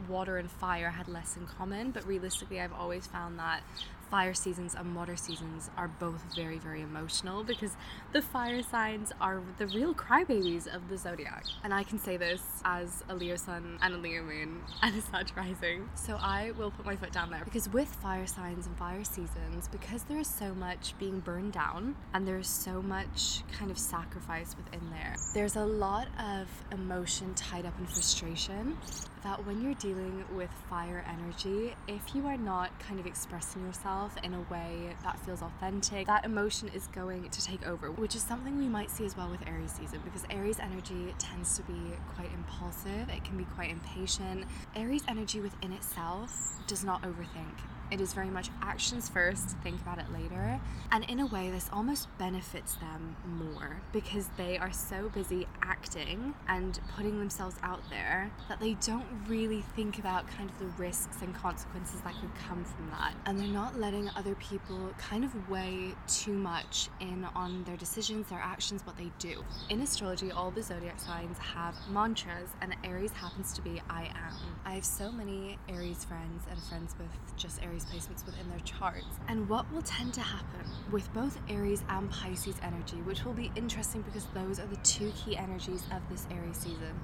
water 0.09 0.39
and 0.39 0.51
fire 0.51 0.91
had 0.91 1.09
less 1.09 1.37
in 1.37 1.47
common, 1.47 1.91
but 1.91 2.07
realistically, 2.07 2.61
I've 2.61 2.73
always 2.73 3.07
found 3.07 3.39
that 3.39 3.63
fire 4.11 4.35
seasons 4.35 4.75
and 4.75 4.95
water 4.95 5.17
seasons 5.17 5.71
are 5.77 5.89
both 5.89 6.23
very, 6.35 6.59
very 6.59 6.83
emotional 6.83 7.45
because 7.45 7.77
the 8.13 8.23
fire 8.23 8.63
signs 8.63 9.13
are 9.21 9.43
the 9.59 9.67
real 9.69 9.95
crybabies 9.95 10.73
of 10.75 10.89
the 10.89 10.97
zodiac. 10.97 11.45
And 11.63 11.73
I 11.73 11.83
can 11.83 11.99
say 11.99 12.17
this 12.17 12.43
as 12.65 13.03
a 13.09 13.15
Leo 13.15 13.37
sun 13.37 13.79
and 13.83 13.95
a 13.95 13.99
Leo 13.99 14.23
moon 14.23 14.61
and 14.83 14.97
a 14.97 15.01
Sag 15.01 15.37
rising. 15.37 15.89
So 15.95 16.17
I 16.21 16.53
will 16.53 16.71
put 16.71 16.85
my 16.85 16.97
foot 16.97 17.13
down 17.13 17.31
there 17.31 17.43
because 17.45 17.69
with 17.69 17.89
fire 17.89 18.27
signs 18.27 18.67
and 18.67 18.77
fire 18.77 19.05
seasons, 19.05 19.69
because 19.69 20.05
there 20.05 20.19
is 20.19 20.29
so 20.29 20.55
much 20.55 20.95
being 20.99 21.21
burned 21.21 21.53
down 21.53 21.97
and 22.13 22.27
there's 22.27 22.49
so 22.49 22.83
much 22.83 23.43
kind 23.57 23.71
of 23.71 23.79
sacrifice 23.79 24.57
within 24.57 24.91
there, 24.91 25.15
there's 25.35 25.57
a 25.57 25.65
lot 25.65 26.09
of 26.19 26.49
emotion 26.73 27.35
tied 27.35 27.67
up 27.67 27.79
in 27.79 27.87
frustration 27.87 28.77
that 29.23 29.47
when 29.47 29.63
you're 29.63 29.75
dealing 29.75 30.23
with 30.37 30.51
fire 30.69 31.03
energy, 31.09 31.75
if 31.89 32.15
you 32.15 32.27
are 32.27 32.37
not 32.37 32.79
kind 32.79 33.01
of 33.01 33.07
expressing 33.07 33.65
yourself 33.65 33.94
in 34.23 34.35
a 34.35 34.41
way 34.53 34.95
that 35.03 35.19
feels 35.21 35.43
authentic, 35.43 36.07
that 36.07 36.25
emotion 36.25 36.69
is 36.75 36.89
going 36.89 37.29
to 37.31 37.45
take 37.45 37.67
over, 37.67 37.91
which 37.93 38.15
is 38.15 38.23
something 38.23 38.59
we 38.59 38.69
might 38.69 38.91
see 38.91 39.05
as 39.05 39.17
well 39.17 39.31
with 39.31 39.47
Aries 39.47 39.73
season 39.73 40.01
because 40.05 40.25
Aries 40.31 40.59
energy 40.59 41.15
tends 41.19 41.57
to 41.57 41.63
be 41.63 41.93
quite 42.15 42.33
impulsive, 42.33 43.09
it 43.09 43.25
can 43.25 43.37
be 43.37 43.45
quite 43.45 43.71
impatient. 43.71 44.45
Aries 44.75 45.03
energy 45.09 45.41
within 45.41 45.73
itself 45.73 46.61
does 46.67 46.85
not 46.85 47.03
overthink. 47.03 47.59
It 47.91 48.01
is 48.01 48.13
very 48.13 48.31
much 48.31 48.51
actions 48.63 49.09
first, 49.09 49.51
think 49.63 49.81
about 49.81 49.99
it 49.99 50.13
later. 50.13 50.61
And 50.91 51.05
in 51.05 51.21
a 51.21 51.27
way, 51.27 51.51
this 51.51 51.69
almost 51.73 52.09
benefits 52.19 52.75
them 52.75 53.17
more 53.27 53.81
because 53.93 54.29
they 54.37 54.59
are 54.59 54.73
so 54.73 55.11
busy 55.11 55.47
acting 55.63 56.35
and 56.49 56.79
putting 56.97 57.19
themselves 57.19 57.57
out 57.63 57.83
there 57.91 58.31
that 58.49 58.59
they 58.61 58.75
don't 58.75 59.07
really 59.29 59.63
think 59.77 59.99
about 59.99 60.27
kind 60.29 60.49
of 60.49 60.59
the 60.59 60.67
risks 60.83 61.23
and 61.23 61.35
consequences 61.35 62.01
that 62.01 62.15
could 62.21 62.35
come 62.49 62.65
from 62.65 62.91
that. 62.91 63.15
And 63.27 63.39
they're 63.39 63.47
not 63.47 63.79
letting 63.79 64.09
other 64.17 64.35
people 64.37 64.91
kind 64.99 65.25
of 65.25 65.51
weigh 65.51 65.95
too 66.09 66.35
much 66.35 66.89
in 67.01 67.27
on 67.35 67.65
their 67.65 67.77
decisions, 67.77 68.29
their 68.29 68.41
actions, 68.41 68.85
what 68.85 68.97
they 68.97 69.11
do. 69.19 69.45
In 69.69 69.81
astrology, 69.81 70.31
all 70.31 70.51
the 70.51 70.63
zodiac 70.63 70.99
signs 71.01 71.39
have 71.39 71.75
mantras, 71.91 72.51
and 72.61 72.75
Aries 72.83 73.13
happens 73.13 73.53
to 73.55 73.63
be 73.63 73.83
I 73.91 74.05
am. 74.05 74.35
I 74.65 74.75
have 74.75 74.85
so 74.85 75.13
many 75.13 75.59
Aries 75.69 76.05
friends 76.05 76.45
and 76.51 76.61
friends 76.65 76.95
with 76.99 77.09
just 77.37 77.63
Aries 77.63 77.74
placements 77.83 78.25
within 78.27 78.49
their 78.51 78.61
charts. 78.61 79.07
And 79.27 79.49
what 79.49 79.71
will 79.73 79.83
tend 79.83 80.15
to 80.15 80.21
happen 80.21 80.61
with 80.93 81.13
both 81.15 81.39
Aries 81.49 81.83
and 81.89 82.11
Pisces 82.11 82.57
energy, 82.63 82.97
which 83.03 83.25
will 83.25 83.33
be 83.33 83.51
interesting 83.57 84.03
because 84.03 84.27
those 84.35 84.61
are 84.61 84.67
the 84.67 84.77
two 84.77 85.11
key 85.17 85.37
energies 85.37 85.83
of 85.91 86.03
this 86.11 86.27
Aries 86.31 86.59
season. 86.59 87.01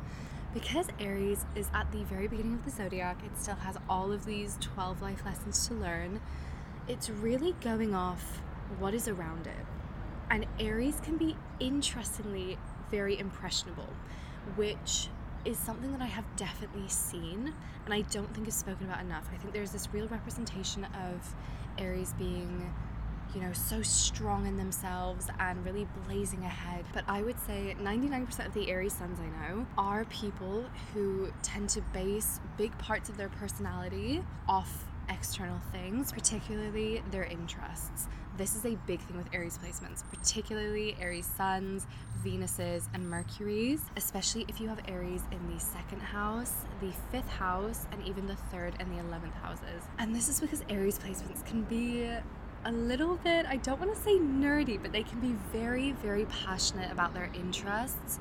Because 0.52 0.88
Aries 0.98 1.46
is 1.54 1.68
at 1.72 1.90
the 1.90 2.04
very 2.04 2.28
beginning 2.28 2.54
of 2.54 2.64
the 2.64 2.70
zodiac, 2.70 3.18
it 3.24 3.38
still 3.38 3.54
has 3.56 3.76
all 3.88 4.12
of 4.12 4.24
these 4.26 4.58
12 4.60 5.00
life 5.00 5.24
lessons 5.24 5.66
to 5.68 5.74
learn. 5.74 6.20
It's 6.86 7.08
really 7.08 7.54
going 7.60 7.94
off 7.94 8.42
what 8.78 8.94
is 8.94 9.08
around 9.08 9.46
it. 9.46 9.66
And 10.30 10.46
Aries 10.58 11.00
can 11.02 11.16
be 11.16 11.36
interestingly 11.58 12.58
very 12.90 13.18
impressionable, 13.18 13.88
which 14.56 15.08
is 15.44 15.58
something 15.58 15.92
that 15.92 16.02
I 16.02 16.06
have 16.06 16.24
definitely 16.36 16.88
seen 16.88 17.52
and 17.84 17.94
I 17.94 18.02
don't 18.02 18.32
think 18.34 18.48
is 18.48 18.54
spoken 18.54 18.86
about 18.86 19.00
enough. 19.00 19.26
I 19.32 19.36
think 19.36 19.52
there's 19.52 19.70
this 19.70 19.92
real 19.92 20.08
representation 20.08 20.84
of 20.84 21.34
Aries 21.78 22.14
being 22.18 22.72
you 23.34 23.40
know, 23.40 23.52
so 23.52 23.80
strong 23.82 24.46
in 24.46 24.56
themselves 24.56 25.28
and 25.38 25.64
really 25.64 25.86
blazing 26.06 26.42
ahead. 26.42 26.84
But 26.92 27.04
I 27.06 27.22
would 27.22 27.38
say 27.40 27.76
99% 27.80 28.46
of 28.46 28.54
the 28.54 28.70
Aries 28.70 28.92
suns 28.92 29.18
I 29.20 29.26
know 29.26 29.66
are 29.78 30.04
people 30.06 30.64
who 30.92 31.30
tend 31.42 31.68
to 31.70 31.80
base 31.92 32.40
big 32.56 32.76
parts 32.78 33.08
of 33.08 33.16
their 33.16 33.28
personality 33.28 34.24
off 34.48 34.89
external 35.20 35.60
things, 35.70 36.10
particularly 36.10 37.02
their 37.10 37.24
interests. 37.24 38.08
This 38.38 38.56
is 38.56 38.64
a 38.64 38.74
big 38.86 39.00
thing 39.00 39.18
with 39.18 39.26
Aries 39.34 39.58
placements, 39.58 40.02
particularly 40.08 40.96
Aries 40.98 41.30
suns, 41.36 41.86
Venuses, 42.24 42.88
and 42.94 43.06
Mercuries, 43.06 43.82
especially 43.98 44.46
if 44.48 44.62
you 44.62 44.68
have 44.68 44.80
Aries 44.88 45.20
in 45.30 45.54
the 45.54 45.60
second 45.60 46.00
house, 46.00 46.64
the 46.80 46.90
fifth 47.12 47.28
house, 47.28 47.86
and 47.92 48.02
even 48.06 48.26
the 48.26 48.36
third 48.50 48.72
and 48.80 48.90
the 48.90 49.02
11th 49.02 49.34
houses. 49.42 49.82
And 49.98 50.16
this 50.16 50.30
is 50.30 50.40
because 50.40 50.62
Aries 50.70 50.98
placements 50.98 51.44
can 51.44 51.64
be 51.64 52.04
a 52.64 52.72
little 52.72 53.16
bit, 53.16 53.44
I 53.44 53.56
don't 53.56 53.78
want 53.78 53.94
to 53.94 54.00
say 54.00 54.16
nerdy, 54.16 54.80
but 54.80 54.90
they 54.90 55.02
can 55.02 55.20
be 55.20 55.34
very, 55.52 55.92
very 55.92 56.24
passionate 56.24 56.90
about 56.90 57.12
their 57.12 57.30
interests. 57.34 58.20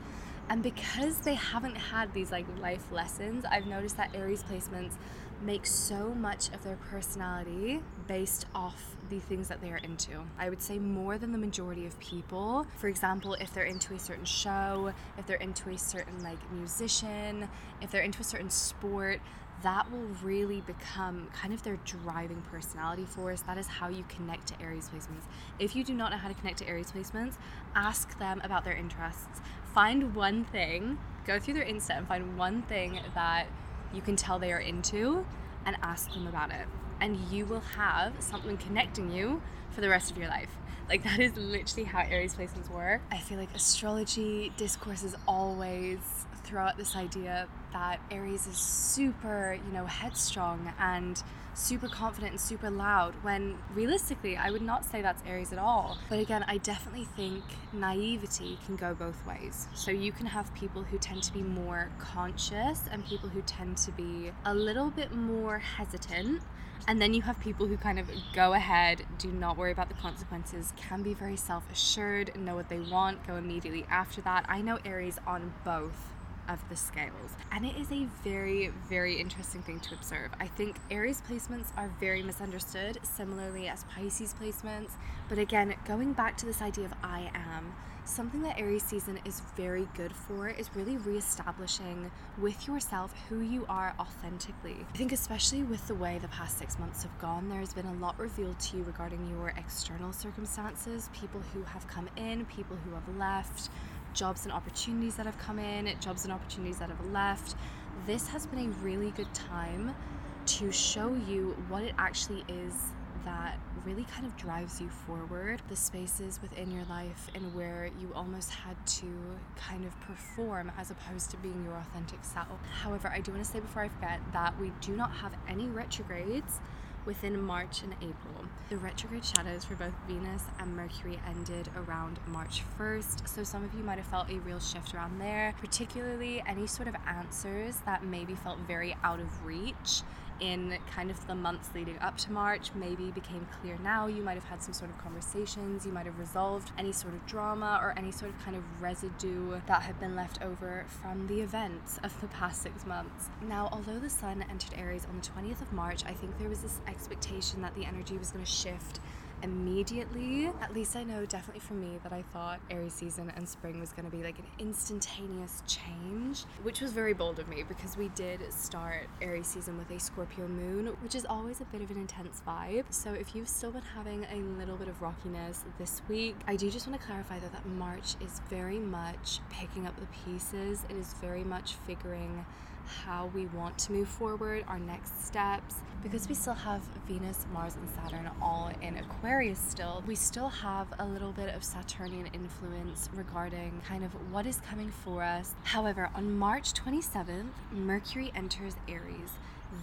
And 0.49 0.61
because 0.61 1.19
they 1.19 1.35
haven't 1.35 1.75
had 1.75 2.13
these 2.13 2.29
like 2.29 2.45
life 2.59 2.91
lessons, 2.91 3.45
I've 3.45 3.67
noticed 3.67 3.95
that 3.95 4.13
Aries 4.13 4.43
placements 4.43 4.93
make 5.41 5.65
so 5.65 6.13
much 6.13 6.49
of 6.53 6.63
their 6.63 6.75
personality 6.75 7.81
based 8.07 8.45
off 8.53 8.95
the 9.09 9.19
things 9.19 9.47
that 9.47 9.61
they 9.61 9.71
are 9.71 9.77
into. 9.77 10.11
I 10.37 10.49
would 10.49 10.61
say 10.61 10.77
more 10.77 11.17
than 11.17 11.31
the 11.31 11.37
majority 11.37 11.85
of 11.85 11.97
people. 11.99 12.67
For 12.77 12.87
example, 12.87 13.35
if 13.35 13.53
they're 13.53 13.63
into 13.63 13.93
a 13.93 13.99
certain 13.99 14.25
show, 14.25 14.93
if 15.17 15.25
they're 15.25 15.37
into 15.37 15.69
a 15.69 15.77
certain 15.77 16.21
like 16.23 16.39
musician, 16.51 17.49
if 17.81 17.91
they're 17.91 18.03
into 18.03 18.21
a 18.21 18.23
certain 18.23 18.49
sport, 18.49 19.21
that 19.63 19.91
will 19.91 20.07
really 20.23 20.61
become 20.61 21.27
kind 21.33 21.53
of 21.53 21.63
their 21.63 21.77
driving 21.83 22.41
personality 22.49 23.05
force. 23.05 23.41
That 23.41 23.57
is 23.57 23.67
how 23.67 23.89
you 23.89 24.05
connect 24.07 24.47
to 24.47 24.61
Aries 24.61 24.89
placements. 24.89 25.23
If 25.57 25.75
you 25.75 25.83
do 25.83 25.93
not 25.93 26.11
know 26.11 26.17
how 26.17 26.29
to 26.29 26.33
connect 26.33 26.59
to 26.59 26.67
Aries 26.67 26.91
placements, 26.91 27.35
ask 27.75 28.17
them 28.19 28.41
about 28.43 28.63
their 28.63 28.75
interests. 28.75 29.41
Find 29.73 30.15
one 30.15 30.45
thing, 30.45 30.97
go 31.25 31.39
through 31.39 31.55
their 31.55 31.65
Insta 31.65 31.97
and 31.97 32.07
find 32.07 32.37
one 32.37 32.61
thing 32.63 32.99
that 33.13 33.47
you 33.93 34.01
can 34.01 34.15
tell 34.15 34.39
they 34.39 34.51
are 34.51 34.59
into 34.59 35.25
and 35.65 35.75
ask 35.81 36.13
them 36.13 36.27
about 36.27 36.51
it. 36.51 36.67
And 37.01 37.17
you 37.31 37.45
will 37.45 37.61
have 37.61 38.13
something 38.19 38.57
connecting 38.57 39.11
you 39.11 39.41
for 39.71 39.81
the 39.81 39.89
rest 39.89 40.11
of 40.11 40.17
your 40.17 40.27
life. 40.27 40.49
Like 40.87 41.03
that 41.03 41.19
is 41.19 41.35
literally 41.37 41.83
how 41.83 41.99
Aries 41.99 42.35
placements 42.35 42.69
work. 42.69 43.01
I 43.11 43.19
feel 43.19 43.37
like 43.37 43.53
astrology 43.55 44.51
discourses 44.57 45.15
always 45.27 45.99
throw 46.43 46.63
out 46.63 46.77
this 46.77 46.95
idea 46.95 47.47
that 47.73 47.99
Aries 48.11 48.47
is 48.47 48.57
super, 48.57 49.57
you 49.65 49.73
know, 49.73 49.85
headstrong 49.85 50.73
and 50.79 51.21
super 51.53 51.87
confident 51.89 52.31
and 52.31 52.41
super 52.41 52.69
loud 52.69 53.13
when 53.21 53.57
realistically 53.73 54.37
I 54.37 54.49
would 54.49 54.61
not 54.61 54.85
say 54.85 55.01
that's 55.01 55.21
Aries 55.27 55.51
at 55.51 55.59
all. 55.59 55.97
But 56.07 56.19
again, 56.19 56.45
I 56.47 56.57
definitely 56.57 57.05
think 57.05 57.43
naivety 57.73 58.57
can 58.65 58.75
go 58.75 58.93
both 58.93 59.25
ways. 59.25 59.67
So 59.75 59.91
you 59.91 60.11
can 60.11 60.25
have 60.25 60.53
people 60.53 60.83
who 60.83 60.97
tend 60.97 61.23
to 61.23 61.33
be 61.33 61.41
more 61.41 61.89
conscious 61.99 62.83
and 62.91 63.05
people 63.05 63.29
who 63.29 63.41
tend 63.41 63.77
to 63.77 63.91
be 63.91 64.31
a 64.45 64.53
little 64.53 64.89
bit 64.89 65.13
more 65.13 65.59
hesitant. 65.59 66.41
And 66.87 67.01
then 67.01 67.13
you 67.13 67.21
have 67.23 67.39
people 67.41 67.67
who 67.67 67.75
kind 67.75 67.99
of 67.99 68.09
go 68.33 68.53
ahead, 68.53 69.05
do 69.17 69.29
not 69.29 69.57
worry 69.57 69.71
about 69.71 69.89
the 69.89 69.95
consequences, 69.95 70.73
can 70.77 71.03
be 71.03 71.13
very 71.13 71.35
self 71.35 71.69
assured, 71.71 72.31
know 72.39 72.55
what 72.55 72.69
they 72.69 72.79
want, 72.79 73.27
go 73.27 73.35
immediately 73.35 73.85
after 73.89 74.21
that. 74.21 74.45
I 74.47 74.61
know 74.61 74.79
Aries 74.85 75.19
on 75.27 75.53
both 75.65 76.13
of 76.49 76.67
the 76.67 76.75
scales. 76.75 77.31
And 77.51 77.65
it 77.65 77.75
is 77.77 77.91
a 77.91 78.05
very, 78.23 78.71
very 78.89 79.19
interesting 79.19 79.61
thing 79.61 79.79
to 79.81 79.95
observe. 79.95 80.31
I 80.39 80.47
think 80.47 80.75
Aries 80.91 81.21
placements 81.29 81.67
are 81.77 81.89
very 81.99 82.23
misunderstood, 82.23 82.99
similarly 83.03 83.67
as 83.67 83.85
Pisces 83.85 84.35
placements. 84.41 84.91
But 85.29 85.37
again, 85.37 85.75
going 85.85 86.13
back 86.13 86.37
to 86.37 86.45
this 86.45 86.61
idea 86.61 86.85
of 86.85 86.93
I 87.03 87.31
am, 87.33 87.73
something 88.05 88.41
that 88.41 88.57
Aries 88.57 88.83
season 88.83 89.19
is 89.23 89.41
very 89.55 89.87
good 89.95 90.11
for 90.11 90.49
is 90.49 90.75
really 90.75 90.97
reestablishing 90.97 92.09
with 92.39 92.67
yourself 92.67 93.13
who 93.29 93.41
you 93.41 93.65
are 93.69 93.93
authentically. 93.99 94.77
I 94.93 94.97
think, 94.97 95.11
especially 95.11 95.61
with 95.61 95.87
the 95.87 95.93
way 95.93 96.17
the 96.19 96.27
past 96.29 96.57
six 96.57 96.79
months 96.79 97.03
have 97.03 97.19
gone, 97.19 97.49
there's 97.49 97.73
been 97.73 97.85
a 97.85 97.93
lot 97.93 98.17
revealed 98.17 98.59
to 98.59 98.77
you 98.77 98.83
regarding 98.83 99.29
your 99.29 99.53
external 99.55 100.11
circumstances, 100.11 101.09
people 101.13 101.41
who 101.53 101.61
have 101.63 101.87
come 101.87 102.09
in, 102.17 102.45
people 102.45 102.77
who 102.83 102.95
have 102.95 103.17
left 103.17 103.69
jobs 104.13 104.45
and 104.45 104.53
opportunities 104.53 105.15
that 105.15 105.25
have 105.25 105.37
come 105.37 105.59
in, 105.59 105.89
jobs 105.99 106.23
and 106.23 106.33
opportunities 106.33 106.77
that 106.79 106.89
have 106.89 107.05
left. 107.11 107.55
This 108.05 108.27
has 108.29 108.45
been 108.45 108.59
a 108.59 108.69
really 108.83 109.11
good 109.11 109.33
time 109.33 109.95
to 110.45 110.71
show 110.71 111.13
you 111.27 111.55
what 111.67 111.83
it 111.83 111.93
actually 111.97 112.43
is 112.47 112.73
that 113.25 113.59
really 113.85 114.05
kind 114.05 114.25
of 114.25 114.35
drives 114.37 114.81
you 114.81 114.89
forward. 114.89 115.61
The 115.69 115.75
spaces 115.75 116.41
within 116.41 116.71
your 116.71 116.85
life 116.85 117.29
and 117.35 117.53
where 117.53 117.89
you 117.99 118.11
almost 118.15 118.51
had 118.51 118.75
to 118.87 119.07
kind 119.57 119.85
of 119.85 119.99
perform 120.01 120.71
as 120.77 120.91
opposed 120.91 121.31
to 121.31 121.37
being 121.37 121.63
your 121.63 121.75
authentic 121.75 122.23
self. 122.23 122.47
However, 122.81 123.09
I 123.09 123.19
do 123.19 123.31
want 123.31 123.43
to 123.43 123.49
say 123.49 123.59
before 123.59 123.83
I 123.83 123.89
forget 123.89 124.19
that 124.33 124.59
we 124.59 124.71
do 124.81 124.95
not 124.95 125.11
have 125.11 125.33
any 125.47 125.67
retrogrades 125.67 126.59
within 127.09 127.41
March 127.41 127.81
and 127.81 127.91
April. 127.93 128.45
The 128.69 128.77
retrograde 128.77 129.25
shadows 129.25 129.65
for 129.65 129.73
both 129.73 129.93
Venus 130.07 130.43
and 130.59 130.75
Mercury 130.75 131.19
ended 131.27 131.67
around 131.75 132.19
March 132.27 132.61
1st, 132.77 133.27
so 133.27 133.43
some 133.43 133.63
of 133.63 133.73
you 133.73 133.81
might 133.83 133.97
have 133.97 134.05
felt 134.05 134.29
a 134.29 134.37
real 134.41 134.59
shift 134.59 134.93
around 134.93 135.19
there, 135.19 135.55
particularly 135.59 136.43
any 136.45 136.67
sort 136.67 136.87
of 136.87 136.93
answers 137.07 137.77
that 137.87 138.03
maybe 138.03 138.35
felt 138.35 138.59
very 138.67 138.95
out 139.03 139.19
of 139.19 139.43
reach 139.43 140.03
in 140.39 140.77
kind 140.93 141.11
of 141.11 141.27
the 141.27 141.35
months 141.35 141.69
leading 141.73 141.97
up 141.99 142.17
to 142.17 142.31
March 142.31 142.71
maybe 142.75 143.11
became 143.11 143.47
clear 143.61 143.77
now. 143.83 144.07
You 144.07 144.23
might 144.23 144.35
have 144.35 144.45
had 144.45 144.61
some 144.61 144.73
sort 144.73 144.89
of 144.91 144.97
conversations, 144.97 145.85
you 145.85 145.91
might 145.91 146.05
have 146.05 146.19
resolved 146.19 146.71
any 146.77 146.91
sort 146.91 147.13
of 147.13 147.25
drama 147.25 147.79
or 147.81 147.93
any 147.97 148.11
sort 148.11 148.31
of 148.31 148.39
kind 148.43 148.55
of 148.55 148.63
residue 148.81 149.59
that 149.67 149.81
had 149.83 149.99
been 149.99 150.15
left 150.15 150.41
over 150.41 150.85
from 151.01 151.27
the 151.27 151.41
events 151.41 151.99
of 152.03 152.19
the 152.21 152.27
past 152.27 152.61
six 152.61 152.85
months. 152.85 153.29
Now, 153.47 153.69
although 153.71 153.99
the 153.99 154.09
sun 154.09 154.45
entered 154.49 154.77
Aries 154.77 155.05
on 155.05 155.19
the 155.19 155.27
20th 155.27 155.61
of 155.61 155.73
March, 155.73 156.03
I 156.05 156.13
think 156.13 156.37
there 156.37 156.49
was 156.49 156.61
this 156.61 156.79
expectation 156.87 157.61
that 157.61 157.75
the 157.75 157.85
energy 157.85 158.17
was 158.17 158.31
going 158.31 158.45
to 158.45 158.51
shift 158.51 158.99
immediately. 159.43 160.51
At 160.61 160.73
least 160.73 160.95
I 160.95 161.03
know 161.03 161.25
definitely 161.25 161.61
for 161.61 161.73
me 161.73 161.99
that 162.03 162.13
I 162.13 162.21
thought 162.33 162.59
Aries 162.69 162.93
season 162.93 163.31
and 163.35 163.47
spring 163.47 163.79
was 163.79 163.91
going 163.91 164.09
to 164.09 164.15
be 164.15 164.23
like 164.23 164.39
an 164.39 164.45
instantaneous 164.59 165.63
change, 165.67 166.45
which 166.63 166.81
was 166.81 166.91
very 166.91 167.13
bold 167.13 167.39
of 167.39 167.47
me 167.47 167.63
because 167.67 167.97
we 167.97 168.09
did 168.09 168.41
start 168.51 169.07
Aries 169.21 169.47
season 169.47 169.77
with 169.77 169.89
a 169.91 169.99
Scorpio 169.99 170.47
moon, 170.47 170.87
which 171.01 171.15
is 171.15 171.25
always 171.25 171.61
a 171.61 171.65
bit 171.65 171.81
of 171.81 171.91
an 171.91 171.97
intense 171.97 172.41
vibe. 172.47 172.85
So 172.89 173.13
if 173.13 173.35
you've 173.35 173.49
still 173.49 173.71
been 173.71 173.81
having 173.95 174.25
a 174.31 174.37
little 174.57 174.75
bit 174.75 174.87
of 174.87 175.01
rockiness 175.01 175.63
this 175.77 176.01
week, 176.07 176.35
I 176.47 176.55
do 176.55 176.69
just 176.69 176.87
want 176.87 176.99
to 176.99 177.05
clarify 177.05 177.39
though 177.39 177.49
that 177.49 177.65
March 177.65 178.15
is 178.23 178.41
very 178.49 178.79
much 178.79 179.39
picking 179.49 179.87
up 179.87 179.95
the 179.99 180.07
pieces. 180.25 180.83
It 180.89 180.95
is 180.95 181.13
very 181.21 181.43
much 181.43 181.73
figuring 181.85 182.45
how 182.89 183.29
we 183.33 183.45
want 183.47 183.77
to 183.79 183.91
move 183.91 184.07
forward, 184.07 184.65
our 184.67 184.79
next 184.79 185.25
steps. 185.25 185.75
Because 186.01 186.27
we 186.29 186.35
still 186.35 186.53
have 186.53 186.81
Venus, 187.07 187.45
Mars, 187.53 187.75
and 187.75 187.89
Saturn 187.89 188.29
all 188.41 188.71
in 188.81 188.97
Aquarius 188.97 189.59
still, 189.59 190.03
we 190.07 190.15
still 190.15 190.49
have 190.49 190.87
a 190.97 191.05
little 191.05 191.31
bit 191.31 191.53
of 191.53 191.63
Saturnian 191.63 192.27
influence 192.27 193.09
regarding 193.13 193.81
kind 193.85 194.03
of 194.03 194.11
what 194.31 194.45
is 194.45 194.61
coming 194.69 194.91
for 195.03 195.23
us. 195.23 195.53
However, 195.63 196.09
on 196.15 196.37
March 196.37 196.73
27th, 196.73 197.49
Mercury 197.71 198.31
enters 198.33 198.75
Aries. 198.87 199.31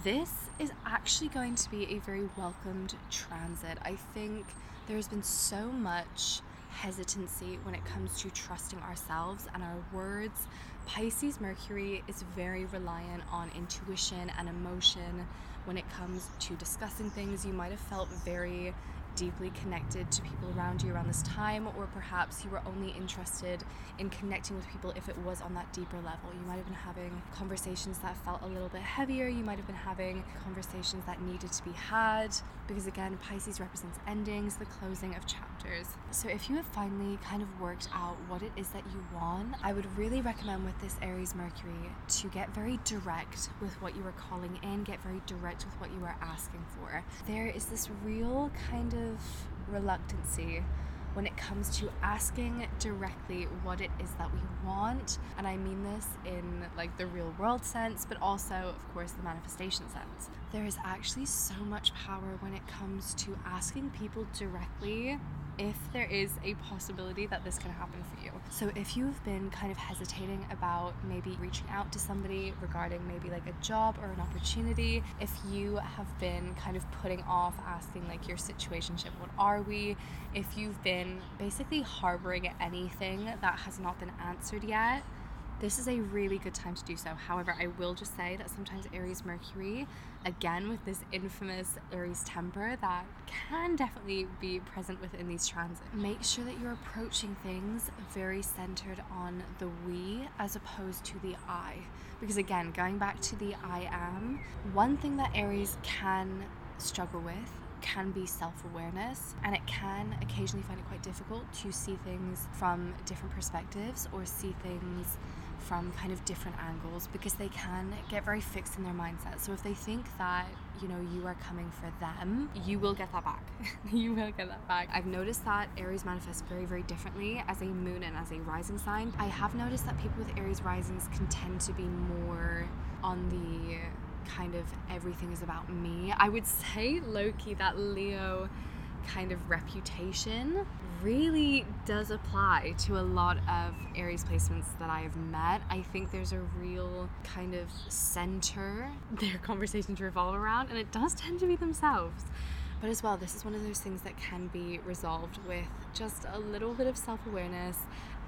This 0.03 0.33
is 0.59 0.71
actually 0.85 1.29
going 1.29 1.55
to 1.55 1.69
be 1.71 1.85
a 1.95 1.99
very 1.99 2.27
welcomed 2.37 2.95
transit. 3.09 3.77
I 3.83 3.95
think 4.13 4.45
there's 4.87 5.07
been 5.07 5.23
so 5.23 5.71
much 5.71 6.41
hesitancy 6.71 7.59
when 7.63 7.73
it 7.73 7.83
comes 7.85 8.21
to 8.21 8.29
trusting 8.29 8.79
ourselves 8.79 9.47
and 9.53 9.63
our 9.63 9.77
words, 9.93 10.47
Pisces 10.87 11.41
Mercury 11.41 12.01
is 12.07 12.23
very 12.33 12.65
reliant 12.65 13.21
on 13.29 13.51
intuition 13.57 14.31
and 14.39 14.47
emotion 14.47 15.27
when 15.65 15.77
it 15.77 15.83
comes 15.91 16.29
to 16.39 16.55
discussing 16.55 17.09
things. 17.09 17.45
You 17.45 17.51
might 17.51 17.71
have 17.71 17.79
felt 17.79 18.07
very 18.23 18.73
deeply 19.17 19.51
connected 19.61 20.09
to 20.11 20.21
people 20.21 20.47
around 20.55 20.81
you 20.81 20.93
around 20.93 21.07
this 21.07 21.23
time, 21.23 21.67
or 21.77 21.87
perhaps 21.87 22.45
you 22.45 22.49
were 22.49 22.61
only 22.65 22.91
interested 22.91 23.63
in 23.99 24.09
connecting 24.09 24.55
with 24.55 24.67
people 24.69 24.93
if 24.95 25.09
it 25.09 25.17
was 25.25 25.41
on 25.41 25.53
that 25.55 25.73
deeper 25.73 25.97
level. 25.97 26.29
You 26.33 26.47
might 26.47 26.55
have 26.55 26.65
been 26.65 26.75
having 26.75 27.21
conversations 27.33 27.97
that 27.99 28.15
felt 28.23 28.41
a 28.43 28.47
little 28.47 28.69
bit 28.69 28.81
heavier, 28.81 29.27
you 29.27 29.43
might 29.43 29.57
have 29.57 29.67
been 29.67 29.75
having 29.75 30.23
conversations 30.43 31.03
that 31.05 31.21
needed 31.21 31.51
to 31.51 31.63
be 31.65 31.71
had, 31.71 32.35
because 32.67 32.85
again, 32.85 33.17
Pisces 33.27 33.59
represents 33.59 33.97
endings, 34.07 34.55
the 34.55 34.65
closing 34.65 35.15
of 35.15 35.25
chapters. 35.25 35.87
So 36.11 36.29
if 36.29 36.49
you 36.49 36.55
have 36.55 36.67
finally 36.67 37.17
kind 37.23 37.41
of 37.41 37.59
worked 37.59 37.89
out 37.93 38.17
what 38.27 38.43
it 38.43 38.51
is 38.55 38.69
that 38.69 38.83
you 38.93 39.03
want, 39.13 39.55
I 39.63 39.73
would 39.73 39.85
really 39.97 40.21
recommend 40.21 40.63
with 40.63 40.79
this 40.79 40.95
Aries 41.01 41.33
Mercury 41.33 41.89
to 42.07 42.27
get 42.27 42.53
very 42.53 42.79
direct 42.85 43.49
with 43.59 43.73
what 43.81 43.95
you 43.95 44.05
are 44.05 44.13
calling 44.13 44.59
in, 44.61 44.83
get 44.83 45.01
very 45.01 45.21
direct 45.25 45.65
with 45.65 45.73
what 45.81 45.89
you 45.91 46.05
are 46.05 46.15
asking 46.21 46.63
for. 46.75 47.03
There 47.25 47.47
is 47.47 47.65
this 47.65 47.89
real 48.03 48.51
kind 48.69 48.93
of 48.93 49.06
of 49.07 49.19
reluctancy 49.67 50.63
when 51.13 51.25
it 51.25 51.35
comes 51.35 51.75
to 51.79 51.89
asking 52.03 52.67
directly 52.79 53.45
what 53.63 53.81
it 53.81 53.89
is 53.99 54.11
that 54.19 54.31
we 54.31 54.39
want. 54.63 55.17
And 55.37 55.47
I 55.47 55.57
mean 55.57 55.83
this 55.83 56.05
in 56.25 56.65
like 56.77 56.95
the 56.97 57.07
real 57.07 57.33
world 57.39 57.65
sense, 57.65 58.05
but 58.07 58.21
also, 58.21 58.53
of 58.53 58.93
course, 58.93 59.11
the 59.11 59.23
manifestation 59.23 59.89
sense. 59.89 60.29
There 60.53 60.65
is 60.65 60.77
actually 60.85 61.25
so 61.25 61.55
much 61.65 61.93
power 61.93 62.37
when 62.39 62.53
it 62.53 62.65
comes 62.67 63.13
to 63.15 63.37
asking 63.45 63.91
people 63.99 64.25
directly 64.37 65.19
if 65.59 65.75
there 65.91 66.05
is 66.05 66.31
a 66.43 66.53
possibility 66.55 67.25
that 67.27 67.43
this 67.43 67.57
can 67.57 67.71
happen 67.71 68.01
for 68.03 68.23
you. 68.23 68.31
So, 68.49 68.71
if 68.75 68.95
you've 68.95 69.21
been 69.25 69.49
kind 69.49 69.71
of 69.71 69.77
hesitating 69.77 70.45
about 70.51 70.93
maybe 71.09 71.37
reaching 71.41 71.65
out 71.69 71.91
to 71.93 71.99
somebody 71.99 72.53
regarding 72.61 73.05
maybe 73.07 73.29
like 73.29 73.45
a 73.47 73.63
job 73.63 73.97
or 74.01 74.09
an 74.11 74.21
opportunity, 74.21 75.03
if 75.19 75.31
you 75.51 75.77
have 75.77 76.19
been 76.19 76.55
kind 76.55 76.77
of 76.77 76.89
putting 76.91 77.23
off 77.23 77.55
asking 77.65 78.07
like 78.07 78.27
your 78.27 78.37
situationship, 78.37 79.09
what 79.19 79.29
are 79.37 79.61
we? 79.63 79.97
If 80.33 80.57
you've 80.57 80.81
been 80.83 81.19
basically 81.37 81.81
harboring 81.81 82.53
anything 82.61 83.25
that 83.25 83.59
has 83.59 83.79
not 83.79 83.99
been 83.99 84.11
answered 84.23 84.63
yet, 84.63 85.03
this 85.59 85.79
is 85.79 85.87
a 85.87 85.99
really 85.99 86.37
good 86.37 86.53
time 86.53 86.75
to 86.75 86.83
do 86.83 86.95
so. 86.95 87.09
However, 87.09 87.55
I 87.59 87.67
will 87.79 87.95
just 87.95 88.15
say 88.15 88.35
that 88.37 88.49
sometimes 88.49 88.85
Aries 88.93 89.25
Mercury, 89.25 89.87
again 90.23 90.69
with 90.69 90.83
this 90.85 90.99
infamous 91.11 91.77
Aries 91.91 92.23
temper 92.25 92.77
that 92.81 93.05
can 93.25 93.75
definitely 93.75 94.27
be 94.39 94.59
present 94.59 95.01
within 95.01 95.27
these 95.27 95.47
transits, 95.47 95.81
make 95.93 96.23
sure 96.23 96.43
that 96.45 96.59
you're 96.59 96.73
approaching 96.73 97.35
things 97.41 97.89
very 98.13 98.43
centered 98.43 99.01
on 99.11 99.43
the 99.57 99.67
we 99.87 100.27
as 100.37 100.55
opposed 100.55 101.03
to 101.05 101.19
the 101.19 101.35
I. 101.47 101.77
Because 102.19 102.37
again, 102.37 102.71
going 102.71 102.97
back 102.99 103.19
to 103.21 103.35
the 103.35 103.55
I 103.63 103.87
am, 103.91 104.39
one 104.73 104.97
thing 104.97 105.17
that 105.17 105.31
Aries 105.33 105.77
can 105.81 106.43
struggle 106.77 107.21
with 107.21 107.51
can 107.81 108.11
be 108.11 108.25
self 108.25 108.53
awareness, 108.65 109.35
and 109.43 109.55
it 109.55 109.65
can 109.65 110.15
occasionally 110.21 110.63
find 110.63 110.79
it 110.79 110.87
quite 110.87 111.03
difficult 111.03 111.51
to 111.61 111.71
see 111.71 111.97
things 112.03 112.47
from 112.53 112.93
different 113.05 113.33
perspectives 113.33 114.07
or 114.11 114.25
see 114.25 114.55
things 114.63 115.17
from 115.67 115.91
kind 115.93 116.13
of 116.13 116.23
different 116.23 116.55
angles 116.63 117.09
because 117.11 117.33
they 117.33 117.49
can 117.49 117.93
get 118.09 118.23
very 118.23 118.39
fixed 118.39 118.77
in 118.77 118.83
their 118.83 118.93
mindset. 118.93 119.39
So 119.39 119.51
if 119.51 119.61
they 119.61 119.73
think 119.73 120.05
that, 120.17 120.47
you 120.81 120.87
know, 120.87 120.99
you 121.13 121.27
are 121.27 121.35
coming 121.35 121.69
for 121.71 121.91
them, 121.99 122.49
you 122.65 122.79
will 122.79 122.93
get 122.93 123.11
that 123.11 123.25
back. 123.25 123.43
you 123.91 124.13
will 124.13 124.31
get 124.31 124.47
that 124.47 124.65
back. 124.67 124.87
I've 124.93 125.05
noticed 125.05 125.43
that 125.43 125.67
Aries 125.77 126.05
manifests 126.05 126.43
very, 126.47 126.65
very 126.65 126.83
differently 126.83 127.43
as 127.47 127.61
a 127.61 127.65
moon 127.65 128.03
and 128.03 128.15
as 128.15 128.31
a 128.31 128.39
rising 128.41 128.77
sign. 128.77 129.13
I 129.19 129.25
have 129.25 129.55
noticed 129.55 129.85
that 129.85 129.97
people 129.99 130.23
with 130.23 130.37
Aries 130.37 130.61
risings 130.61 131.09
can 131.13 131.27
tend 131.27 131.59
to 131.61 131.73
be 131.73 131.83
more 131.83 132.65
on 133.03 133.27
the 133.29 133.77
kind 134.31 134.55
of 134.55 134.63
everything 134.89 135.31
is 135.31 135.41
about 135.41 135.69
me. 135.71 136.13
I 136.17 136.29
would 136.29 136.45
say 136.73 137.01
low 137.05 137.33
key 137.37 137.55
that 137.55 137.77
Leo 137.77 138.49
kind 139.07 139.31
of 139.31 139.49
reputation 139.49 140.65
really 141.01 141.65
does 141.85 142.11
apply 142.11 142.73
to 142.79 142.99
a 142.99 143.01
lot 143.01 143.37
of 143.49 143.73
Aries 143.95 144.23
placements 144.23 144.65
that 144.79 144.89
I 144.89 145.01
have 145.01 145.15
met. 145.15 145.61
I 145.69 145.81
think 145.81 146.11
there's 146.11 146.33
a 146.33 146.39
real 146.59 147.09
kind 147.23 147.53
of 147.53 147.69
center 147.89 148.89
their 149.11 149.37
conversations 149.39 149.99
revolve 149.99 150.35
around, 150.35 150.69
and 150.69 150.77
it 150.77 150.91
does 150.91 151.15
tend 151.15 151.39
to 151.39 151.47
be 151.47 151.55
themselves. 151.55 152.23
But 152.79 152.89
as 152.91 153.01
well, 153.01 153.17
this 153.17 153.35
is 153.35 153.43
one 153.43 153.55
of 153.55 153.63
those 153.63 153.79
things 153.79 154.01
that 154.03 154.17
can 154.17 154.47
be 154.47 154.79
resolved 154.85 155.39
with 155.47 155.65
just 155.93 156.25
a 156.31 156.37
little 156.37 156.73
bit 156.73 156.85
of 156.85 156.95
self 156.95 157.19
awareness 157.25 157.77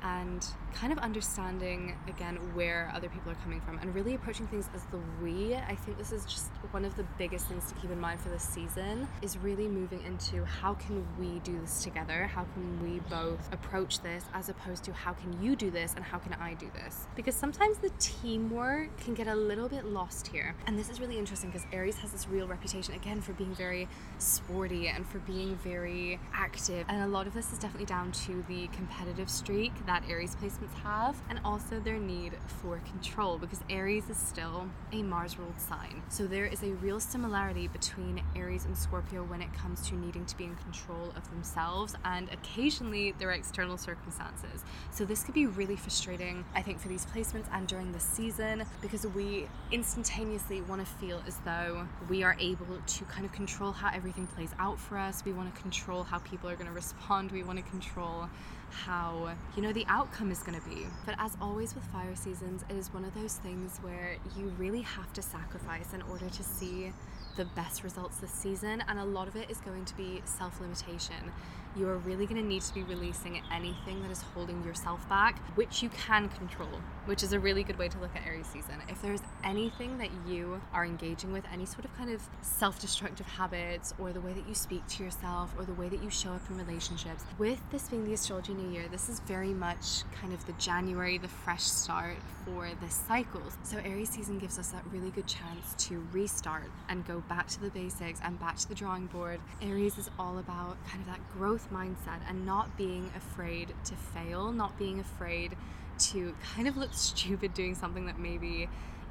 and 0.03 0.46
kind 0.74 0.94
of 0.94 1.00
understanding 1.00 1.98
again 2.08 2.36
where 2.53 2.91
other 2.94 3.10
people 3.10 3.32
are 3.32 3.36
coming 3.36 3.60
from 3.62 3.77
and 3.79 3.94
really 3.94 4.15
approaching 4.15 4.48
things 4.48 4.70
as 4.74 4.84
the 4.86 5.00
we. 5.22 5.56
I 5.56 5.75
think 5.75 5.98
this 5.98 6.12
is 6.12 6.25
just 6.25 6.48
one 6.72 6.86
of 6.86 6.96
the 6.96 7.06
biggest 7.18 7.48
things 7.48 7.68
to 7.72 7.75
keep 7.75 7.91
in 7.91 8.00
mind 8.00 8.22
for 8.22 8.29
this 8.29 8.44
season 8.44 9.08
is 9.22 9.38
really 9.38 9.68
moving 9.68 10.03
into 10.03 10.46
how 10.46 10.75
can 10.75 11.06
we 11.20 11.39
do 11.39 11.60
this 11.60 11.84
together? 11.84 12.27
How 12.27 12.46
can 12.53 12.84
we 12.84 13.00
both 13.10 13.51
approach 13.51 14.01
this 14.01 14.24
as 14.33 14.50
opposed 14.50 14.83
to 14.85 14.94
how 14.94 15.14
can 15.14 15.42
you 15.42 15.55
do 15.55 15.72
this 15.72 15.94
and 15.96 16.03
how 16.03 16.18
can 16.18 16.33
i 16.33 16.53
do 16.53 16.70
this? 16.74 17.07
Because 17.16 17.35
sometimes 17.35 17.77
the 17.79 17.92
teamwork 18.00 18.96
can 18.98 19.14
get 19.14 19.27
a 19.27 19.35
little 19.35 19.70
bit 19.70 19.85
lost 19.85 20.27
here. 20.27 20.55
And 20.68 20.77
this 20.77 20.90
is 20.90 21.00
really 21.00 21.18
interesting 21.18 21.50
because 21.50 21.66
aries 21.72 21.98
has 21.98 22.12
this 22.12 22.27
real 22.27 22.48
reputation 22.48 22.94
again 22.94 23.22
for 23.22 23.33
being 23.33 23.53
very 23.55 23.88
sporty 24.18 24.88
and 24.88 25.07
for 25.07 25.20
being 25.20 25.55
very 25.57 26.20
active. 26.33 26.85
And 26.88 27.03
a 27.03 27.07
lot 27.07 27.27
of 27.27 27.33
this 27.33 27.51
is 27.51 27.59
definitely 27.59 27.85
down 27.85 28.12
to 28.12 28.44
the 28.48 28.68
competitive 28.68 29.29
streak 29.29 29.74
that 29.90 30.04
Aries 30.08 30.36
placements 30.36 30.75
have, 30.84 31.20
and 31.32 31.40
also 31.44 31.80
their 31.80 31.98
need 31.98 32.34
for 32.62 32.80
control 32.92 33.40
because 33.40 33.62
Aries 33.72 34.08
is 34.08 34.18
still 34.18 34.70
a 34.92 35.02
Mars 35.02 35.40
ruled 35.40 35.60
sign. 35.60 36.04
So 36.10 36.28
there 36.28 36.46
is 36.46 36.62
a 36.62 36.74
real 36.74 37.00
similarity 37.00 37.68
between 37.68 38.22
Aries 38.36 38.66
and 38.66 38.78
Scorpio 38.78 39.24
when 39.24 39.42
it 39.42 39.52
comes 39.56 39.90
to 39.90 39.96
needing 39.96 40.28
to 40.28 40.38
be 40.38 40.44
in 40.44 40.56
control 40.58 41.12
of 41.16 41.28
themselves 41.32 41.96
and 42.06 42.30
occasionally 42.32 43.14
their 43.14 43.32
external 43.32 43.80
circumstances. 43.80 44.64
So 44.92 45.06
this 45.06 45.24
could 45.24 45.34
be 45.34 45.48
really 45.48 45.75
frustrating, 45.75 46.46
I 46.54 46.62
think, 46.62 46.80
for 46.80 46.88
these 46.88 47.08
placements 47.08 47.46
and 47.52 47.68
during 47.68 47.92
the 47.92 48.00
season 48.00 48.66
because 48.82 49.08
we 49.08 49.48
instantaneously 49.72 50.62
want 50.62 50.86
to 50.86 50.88
feel 50.88 51.24
as 51.25 51.38
though 51.46 51.88
we 52.08 52.22
are 52.22 52.38
able 52.40 52.78
to 52.86 53.06
kind 53.06 53.25
of 53.25 53.32
control 53.32 53.72
how 53.72 53.90
everything 53.92 54.28
plays 54.28 54.52
out 54.60 54.80
for 54.80 55.00
us. 55.00 55.25
We 55.25 55.34
want 55.34 55.56
to 55.56 55.60
control 55.64 56.04
how 56.04 56.20
people 56.20 56.48
are 56.48 56.56
going 56.56 56.68
to 56.68 56.74
respond. 56.74 57.32
We 57.32 57.42
want 57.42 57.58
to 57.58 57.66
control 57.72 58.30
how, 58.72 59.36
you 59.55 59.62
know, 59.62 59.74
the 59.74 59.86
outcome 59.88 60.32
is 60.32 60.40
going 60.40 60.60
to 60.60 60.70
be. 60.70 60.86
But 61.05 61.16
as 61.18 61.36
always 61.42 61.75
with 61.75 61.84
fire 61.86 62.16
seasons, 62.16 62.64
it 62.70 62.75
is 62.75 62.94
one 62.94 63.05
of 63.05 63.14
those 63.14 63.36
things 63.36 63.79
where 63.82 64.18
you 64.38 64.50
really 64.58 64.82
have 64.82 65.12
to 65.14 65.22
sacrifice 65.22 65.94
in 65.94 66.01
order 66.03 66.29
to 66.29 66.44
see 66.44 66.92
the 67.38 67.46
best 67.46 67.84
results 67.84 68.18
this 68.18 68.32
season, 68.32 68.84
and 68.88 69.00
a 69.00 69.05
lot 69.05 69.27
of 69.27 69.36
it 69.36 69.50
is 69.50 69.60
going 69.60 69.86
to 69.86 69.96
be 69.96 70.22
self 70.25 70.60
limitation 70.60 71.32
you 71.75 71.88
are 71.88 71.98
really 71.98 72.25
going 72.25 72.42
to 72.42 72.48
need 72.48 72.62
to 72.64 72.74
be 72.74 72.84
releasing 72.84 73.42
anything 73.51 74.01
that 74.01 74.12
is 74.12 74.22
holding 74.34 74.64
yourself 74.64 75.08
back, 75.08 75.40
which 75.55 75.84
you 75.84 75.90
can 75.90 76.29
control, 76.29 76.70
which 77.05 77.24
is 77.24 77.34
a 77.34 77.40
really 77.40 77.64
good 77.64 77.77
way 77.77 77.88
to 77.88 77.98
look 78.00 78.16
at 78.16 78.25
Aries 78.25 78.48
season. 78.48 78.75
If 78.88 79.01
there's 79.01 79.22
anything 79.44 79.98
that 80.00 80.10
you 80.27 80.62
are 80.74 80.86
engaging 80.86 81.32
with, 81.32 81.46
any 81.51 81.66
sort 81.66 81.86
of 81.86 81.96
kind 81.98 82.10
of 82.12 82.22
self 82.42 82.79
destructive 82.79 83.25
habits, 83.25 83.94
or 84.00 84.12
the 84.12 84.22
way 84.22 84.34
that 84.34 84.48
you 84.48 84.55
speak 84.55 84.86
to 84.88 85.03
yourself, 85.03 85.53
or 85.58 85.66
the 85.66 85.74
way 85.74 85.90
that 85.90 86.03
you 86.03 86.10
show 86.10 86.32
up 86.32 86.42
in 86.50 86.58
relationships, 86.58 87.24
with 87.38 87.60
this 87.72 87.90
being 87.90 88.05
the 88.05 88.14
astrology 88.14 88.53
new 88.53 88.72
year, 88.72 88.88
this 88.90 89.10
is 89.10 89.20
very 89.22 89.53
much 89.53 90.03
kind 90.20 90.34
of 90.34 90.46
the 90.46 90.53
January, 90.53 91.18
the 91.18 91.27
fresh 91.27 91.64
start 91.64 92.18
for 92.46 92.70
this 92.82 92.96
cycle. 93.08 93.42
So 93.64 93.77
Aries 93.77 94.10
season 94.10 94.40
gives 94.40 94.58
us 94.58 94.70
that 94.70 94.84
really 94.92 95.12
good 95.12 95.27
chance 95.27 95.75
to 95.88 96.05
restart 96.12 96.70
and 96.90 97.05
go 97.05 97.22
back 97.29 97.48
to 97.50 97.62
the 97.62 97.70
basics 97.70 98.20
and 98.24 98.40
back 98.40 98.58
to 98.58 98.68
the 98.68 98.75
drawing 98.75 99.08
board. 99.08 99.40
Aries 99.62 99.98
is 99.98 100.10
all 100.18 100.40
about 100.40 100.77
kind 100.88 101.01
of 101.01 101.08
that 101.08 101.20
growth 101.38 101.58
growth 101.59 101.72
mindset 101.72 102.19
and 102.27 102.45
not 102.45 102.75
being 102.77 103.09
afraid 103.15 103.74
to 103.85 103.95
fail, 103.95 104.51
not 104.51 104.77
being 104.77 105.00
afraid 105.00 105.55
to 105.98 106.35
kind 106.55 106.67
of 106.67 106.77
look 106.77 106.93
stupid 106.93 107.53
doing 107.53 107.75
something 107.75 108.05
that 108.05 108.19
maybe 108.19 108.69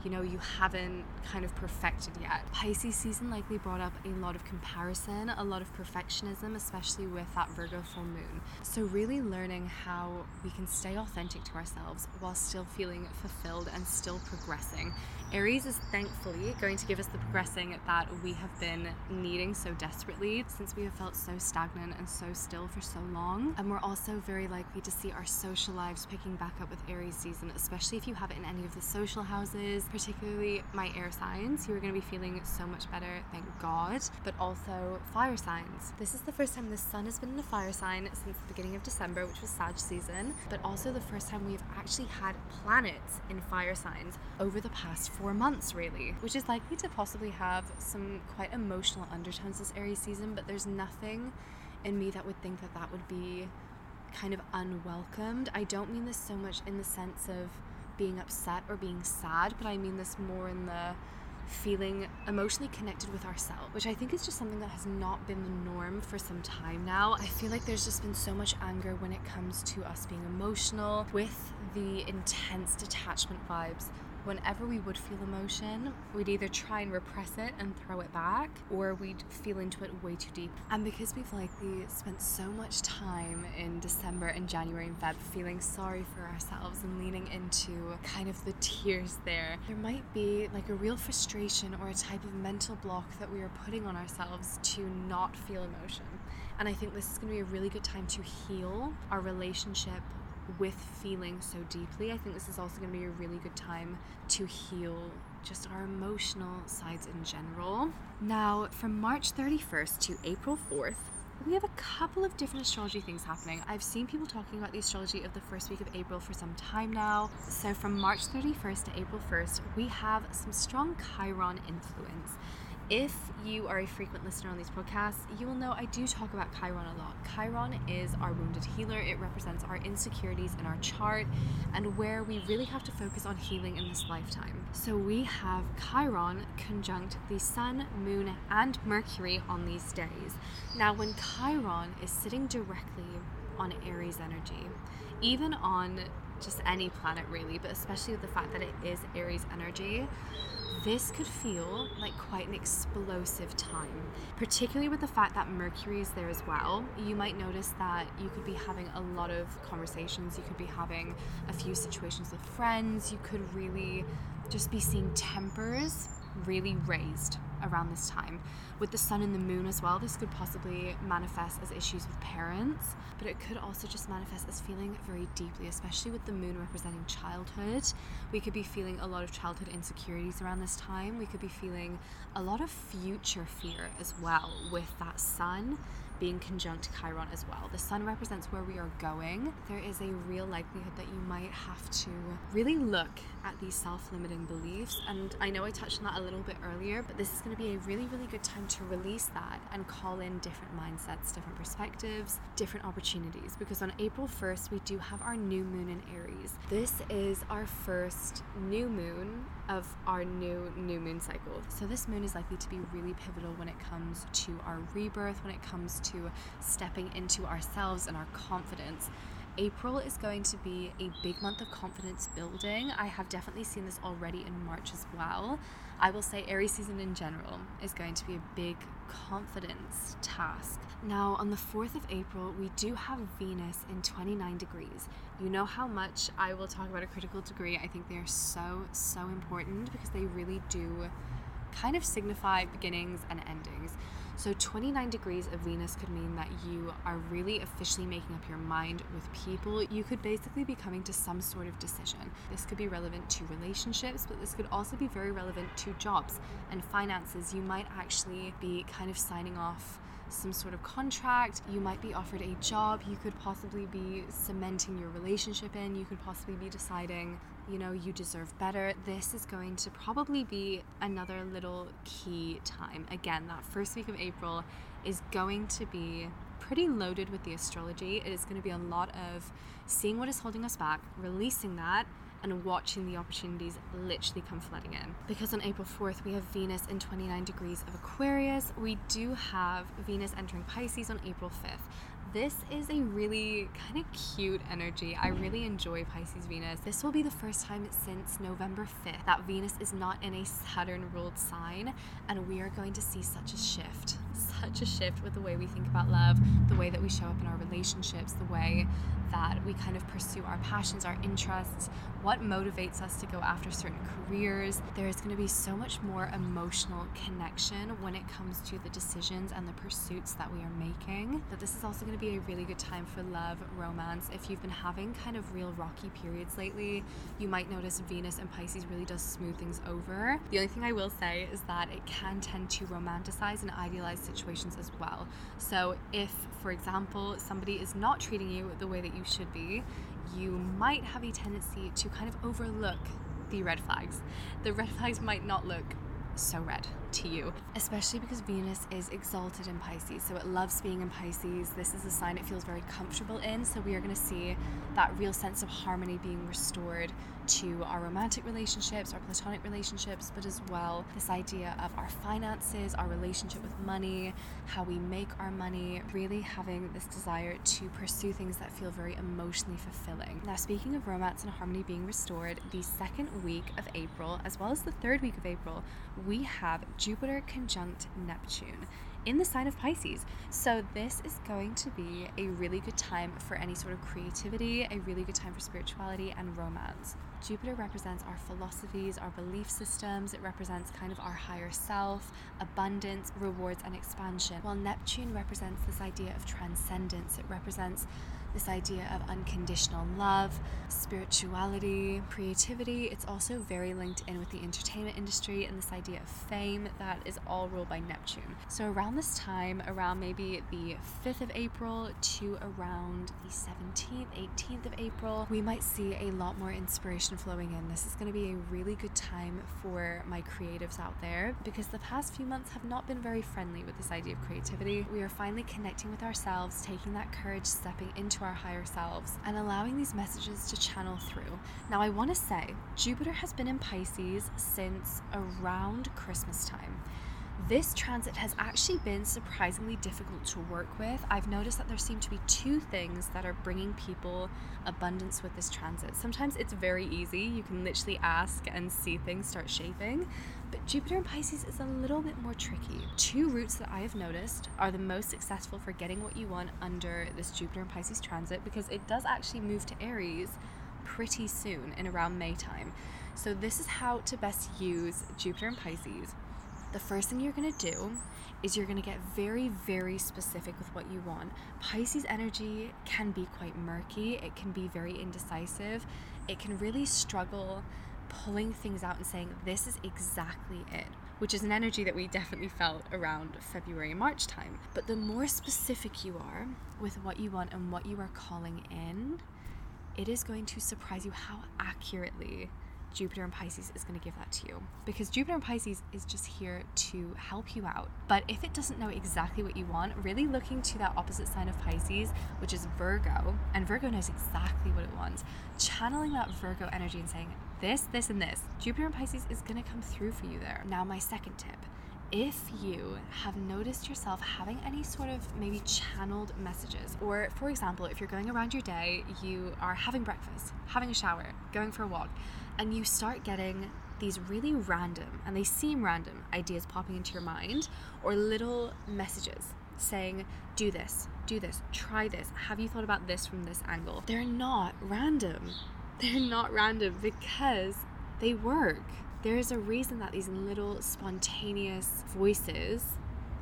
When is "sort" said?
251.40-251.66, 260.53-260.75, 383.74-383.92, 515.03-515.31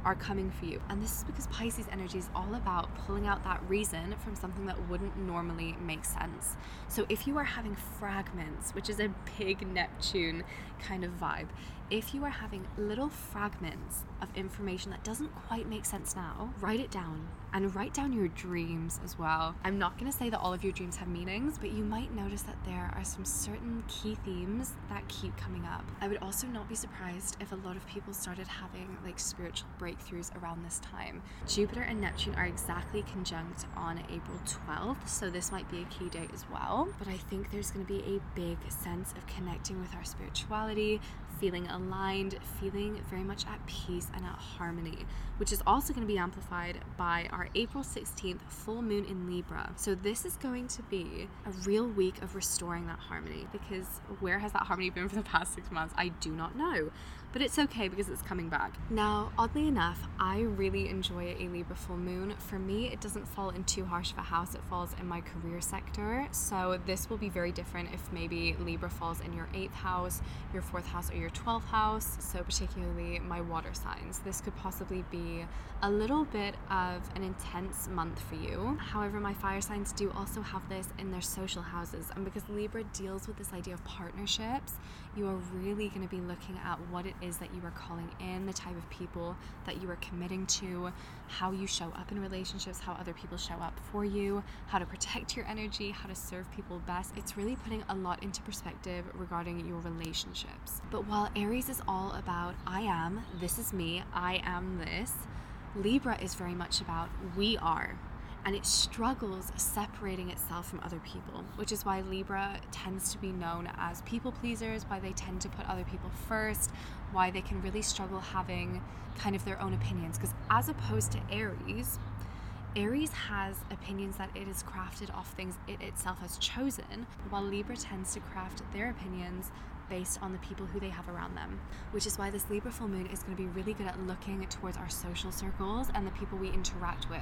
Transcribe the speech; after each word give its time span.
are 0.06 0.14
coming 0.14 0.52
for 0.52 0.66
you. 0.66 0.80
And 0.88 1.02
this 1.02 1.18
is 1.18 1.24
because 1.24 1.48
Pisces 1.48 1.86
energy 1.90 2.18
is 2.18 2.30
all 2.32 2.54
about 2.54 2.88
pulling 3.06 3.26
out 3.26 3.42
that 3.42 3.60
reason 3.68 4.14
from 4.22 4.36
something 4.36 4.64
that 4.66 4.88
wouldn't 4.88 5.18
normally 5.18 5.76
make 5.84 6.04
sense. 6.04 6.56
So 6.86 7.04
if 7.08 7.26
you 7.26 7.36
are 7.38 7.44
having 7.44 7.74
fragments, 7.74 8.72
which 8.72 8.88
is 8.88 9.00
a 9.00 9.12
big 9.36 9.66
Neptune 9.66 10.44
kind 10.80 11.02
of 11.02 11.10
vibe, 11.18 11.48
if 11.90 12.12
you 12.12 12.24
are 12.24 12.30
having 12.30 12.66
little 12.76 13.08
fragments 13.08 14.04
of 14.20 14.28
information 14.36 14.90
that 14.90 15.04
doesn't 15.04 15.32
quite 15.46 15.68
make 15.68 15.84
sense 15.84 16.16
now, 16.16 16.52
write 16.60 16.80
it 16.80 16.90
down 16.90 17.28
and 17.52 17.74
write 17.74 17.94
down 17.94 18.12
your 18.12 18.28
dreams 18.28 19.00
as 19.04 19.18
well. 19.18 19.54
I'm 19.64 19.78
not 19.78 19.98
going 19.98 20.10
to 20.10 20.16
say 20.16 20.28
that 20.28 20.40
all 20.40 20.52
of 20.52 20.64
your 20.64 20.72
dreams 20.72 20.96
have 20.96 21.08
meanings, 21.08 21.58
but 21.58 21.72
you 21.72 21.84
might 21.84 22.14
notice 22.14 22.42
that 22.42 22.56
there 22.66 22.92
are 22.94 23.04
some 23.04 23.24
certain 23.24 23.84
key 23.88 24.16
themes 24.24 24.72
that 24.90 25.06
keep 25.08 25.36
coming 25.36 25.64
up. 25.64 25.84
I 26.00 26.08
would 26.08 26.18
also 26.18 26.46
not 26.48 26.68
be 26.68 26.74
surprised 26.74 27.36
if 27.40 27.52
a 27.52 27.56
lot 27.56 27.76
of 27.76 27.86
people 27.86 28.12
started 28.12 28.46
having 28.48 28.96
like 29.04 29.18
spiritual 29.18 29.68
breakthroughs 29.80 30.36
around 30.42 30.64
this 30.64 30.80
time. 30.80 31.22
Jupiter 31.46 31.82
and 31.82 32.00
Neptune 32.00 32.34
are 32.34 32.46
exactly 32.46 33.04
conjunct 33.04 33.64
on 33.76 34.02
April 34.10 34.38
12th, 34.44 35.08
so 35.08 35.30
this 35.30 35.52
might 35.52 35.70
be 35.70 35.82
a 35.82 35.84
key 35.84 36.08
date 36.08 36.30
as 36.34 36.44
well. 36.52 36.88
But 36.98 37.08
I 37.08 37.16
think 37.16 37.52
there's 37.52 37.70
going 37.70 37.86
to 37.86 37.92
be 37.92 38.00
a 38.00 38.20
big 38.38 38.58
sense 38.68 39.12
of 39.12 39.26
connecting 39.28 39.80
with 39.80 39.94
our 39.94 40.04
spirituality, 40.04 41.00
feeling 41.40 41.66
aligned, 41.68 42.38
feeling 42.60 43.02
very 43.08 43.22
much 43.22 43.46
at 43.46 43.64
peace 43.66 44.08
and 44.14 44.24
at 44.24 44.36
harmony, 44.36 45.04
which 45.38 45.52
is 45.52 45.62
also 45.66 45.92
going 45.92 46.06
to 46.06 46.12
be 46.12 46.18
amplified 46.18 46.78
by 46.96 47.28
our 47.30 47.48
April 47.54 47.84
16th 47.84 48.40
full 48.48 48.82
moon 48.82 49.04
in 49.04 49.30
Libra. 49.30 49.72
So, 49.76 49.94
this 49.94 50.24
is 50.24 50.36
going 50.36 50.68
to 50.68 50.82
be 50.84 51.28
a 51.44 51.50
real 51.66 51.86
week 51.86 52.22
of 52.22 52.34
restoring 52.34 52.86
that 52.86 52.98
harmony 52.98 53.46
because 53.52 53.86
where 54.20 54.38
has 54.38 54.52
that 54.52 54.62
harmony 54.62 54.90
been 54.90 55.08
for 55.08 55.16
the 55.16 55.22
past 55.22 55.54
six 55.54 55.70
months? 55.70 55.94
I 55.96 56.08
do 56.08 56.30
not 56.30 56.56
know 56.56 56.90
but 57.32 57.42
it's 57.42 57.58
okay 57.58 57.88
because 57.88 58.08
it's 58.08 58.22
coming 58.22 58.48
back. 58.48 58.72
Now, 58.88 59.30
oddly 59.36 59.68
enough, 59.68 59.98
I 60.18 60.40
really 60.40 60.88
enjoy 60.88 61.36
a 61.38 61.48
Libra 61.48 61.76
full 61.76 61.98
moon. 61.98 62.34
For 62.38 62.58
me, 62.58 62.86
it 62.86 63.02
doesn't 63.02 63.28
fall 63.28 63.50
in 63.50 63.64
too 63.64 63.84
harsh 63.84 64.12
of 64.12 64.18
a 64.18 64.22
house, 64.22 64.54
it 64.54 64.62
falls 64.70 64.94
in 64.98 65.06
my 65.06 65.20
career 65.20 65.60
sector. 65.60 66.26
So, 66.30 66.80
this 66.86 67.10
will 67.10 67.18
be 67.18 67.28
very 67.28 67.52
different 67.52 67.92
if 67.92 68.10
maybe 68.10 68.56
Libra 68.58 68.88
falls 68.88 69.20
in 69.20 69.34
your 69.34 69.48
eighth 69.52 69.74
house, 69.74 70.22
your 70.54 70.62
fourth 70.62 70.86
house, 70.86 71.10
or 71.10 71.16
your 71.16 71.26
your 71.26 71.32
12th 71.44 71.64
house, 71.64 72.16
so 72.20 72.40
particularly 72.44 73.18
my 73.18 73.40
water 73.40 73.74
signs. 73.74 74.20
This 74.20 74.40
could 74.40 74.54
possibly 74.54 75.04
be 75.10 75.44
a 75.82 75.90
little 75.90 76.24
bit 76.24 76.54
of 76.70 77.02
an 77.16 77.24
intense 77.24 77.88
month 77.88 78.20
for 78.20 78.36
you. 78.36 78.78
However, 78.80 79.18
my 79.18 79.34
fire 79.34 79.60
signs 79.60 79.92
do 79.92 80.12
also 80.16 80.40
have 80.40 80.68
this 80.68 80.86
in 81.00 81.10
their 81.10 81.20
social 81.20 81.62
houses, 81.62 82.10
and 82.14 82.24
because 82.24 82.48
Libra 82.48 82.84
deals 82.92 83.26
with 83.26 83.36
this 83.38 83.52
idea 83.52 83.74
of 83.74 83.82
partnerships, 83.84 84.74
you 85.16 85.26
are 85.26 85.34
really 85.34 85.88
going 85.88 86.02
to 86.02 86.08
be 86.08 86.20
looking 86.20 86.56
at 86.64 86.78
what 86.90 87.06
it 87.06 87.15
is 87.22 87.38
that 87.38 87.54
you 87.54 87.60
are 87.64 87.70
calling 87.72 88.10
in, 88.20 88.46
the 88.46 88.52
type 88.52 88.76
of 88.76 88.88
people 88.90 89.36
that 89.64 89.80
you 89.80 89.90
are 89.90 89.96
committing 89.96 90.46
to, 90.46 90.92
how 91.28 91.52
you 91.52 91.66
show 91.66 91.86
up 91.96 92.10
in 92.12 92.20
relationships, 92.20 92.80
how 92.80 92.92
other 92.92 93.12
people 93.12 93.36
show 93.36 93.54
up 93.54 93.78
for 93.90 94.04
you, 94.04 94.42
how 94.66 94.78
to 94.78 94.86
protect 94.86 95.36
your 95.36 95.46
energy, 95.46 95.90
how 95.90 96.08
to 96.08 96.14
serve 96.14 96.50
people 96.52 96.80
best. 96.86 97.12
It's 97.16 97.36
really 97.36 97.56
putting 97.56 97.82
a 97.88 97.94
lot 97.94 98.22
into 98.22 98.42
perspective 98.42 99.04
regarding 99.14 99.66
your 99.66 99.78
relationships. 99.78 100.80
But 100.90 101.06
while 101.06 101.30
Aries 101.36 101.68
is 101.68 101.82
all 101.88 102.12
about 102.12 102.54
I 102.66 102.82
am, 102.82 103.24
this 103.40 103.58
is 103.58 103.72
me, 103.72 104.02
I 104.12 104.40
am 104.44 104.78
this, 104.78 105.12
Libra 105.74 106.18
is 106.22 106.34
very 106.34 106.54
much 106.54 106.80
about 106.80 107.10
we 107.36 107.58
are 107.58 107.96
and 108.46 108.54
it 108.54 108.64
struggles 108.64 109.50
separating 109.56 110.30
itself 110.30 110.70
from 110.70 110.78
other 110.84 111.00
people, 111.00 111.44
which 111.56 111.72
is 111.72 111.84
why 111.84 112.00
Libra 112.02 112.60
tends 112.70 113.10
to 113.10 113.18
be 113.18 113.32
known 113.32 113.68
as 113.76 114.02
people 114.02 114.30
pleasers, 114.30 114.84
why 114.84 115.00
they 115.00 115.10
tend 115.10 115.40
to 115.40 115.48
put 115.48 115.68
other 115.68 115.82
people 115.90 116.08
first, 116.28 116.70
why 117.10 117.28
they 117.28 117.40
can 117.40 117.60
really 117.60 117.82
struggle 117.82 118.20
having 118.20 118.80
kind 119.18 119.34
of 119.34 119.44
their 119.44 119.60
own 119.60 119.74
opinions. 119.74 120.16
Because 120.16 120.32
as 120.48 120.68
opposed 120.68 121.10
to 121.10 121.18
Aries, 121.28 121.98
Aries 122.76 123.10
has 123.10 123.56
opinions 123.72 124.16
that 124.16 124.30
it 124.36 124.46
is 124.46 124.62
crafted 124.62 125.12
off 125.12 125.32
things 125.32 125.54
it 125.66 125.82
itself 125.82 126.20
has 126.20 126.38
chosen, 126.38 127.08
while 127.30 127.42
Libra 127.42 127.76
tends 127.76 128.14
to 128.14 128.20
craft 128.20 128.62
their 128.72 128.90
opinions 128.90 129.50
based 129.88 130.20
on 130.22 130.32
the 130.32 130.38
people 130.38 130.66
who 130.66 130.80
they 130.80 130.88
have 130.88 131.08
around 131.08 131.36
them. 131.36 131.58
Which 131.90 132.06
is 132.06 132.18
why 132.18 132.30
this 132.30 132.48
Libra 132.50 132.72
full 132.72 132.88
moon 132.88 133.06
is 133.06 133.22
going 133.22 133.36
to 133.36 133.42
be 133.42 133.48
really 133.48 133.72
good 133.72 133.86
at 133.86 134.00
looking 134.06 134.44
towards 134.46 134.76
our 134.76 134.88
social 134.88 135.32
circles 135.32 135.88
and 135.94 136.06
the 136.06 136.10
people 136.12 136.38
we 136.38 136.50
interact 136.50 137.08
with 137.08 137.20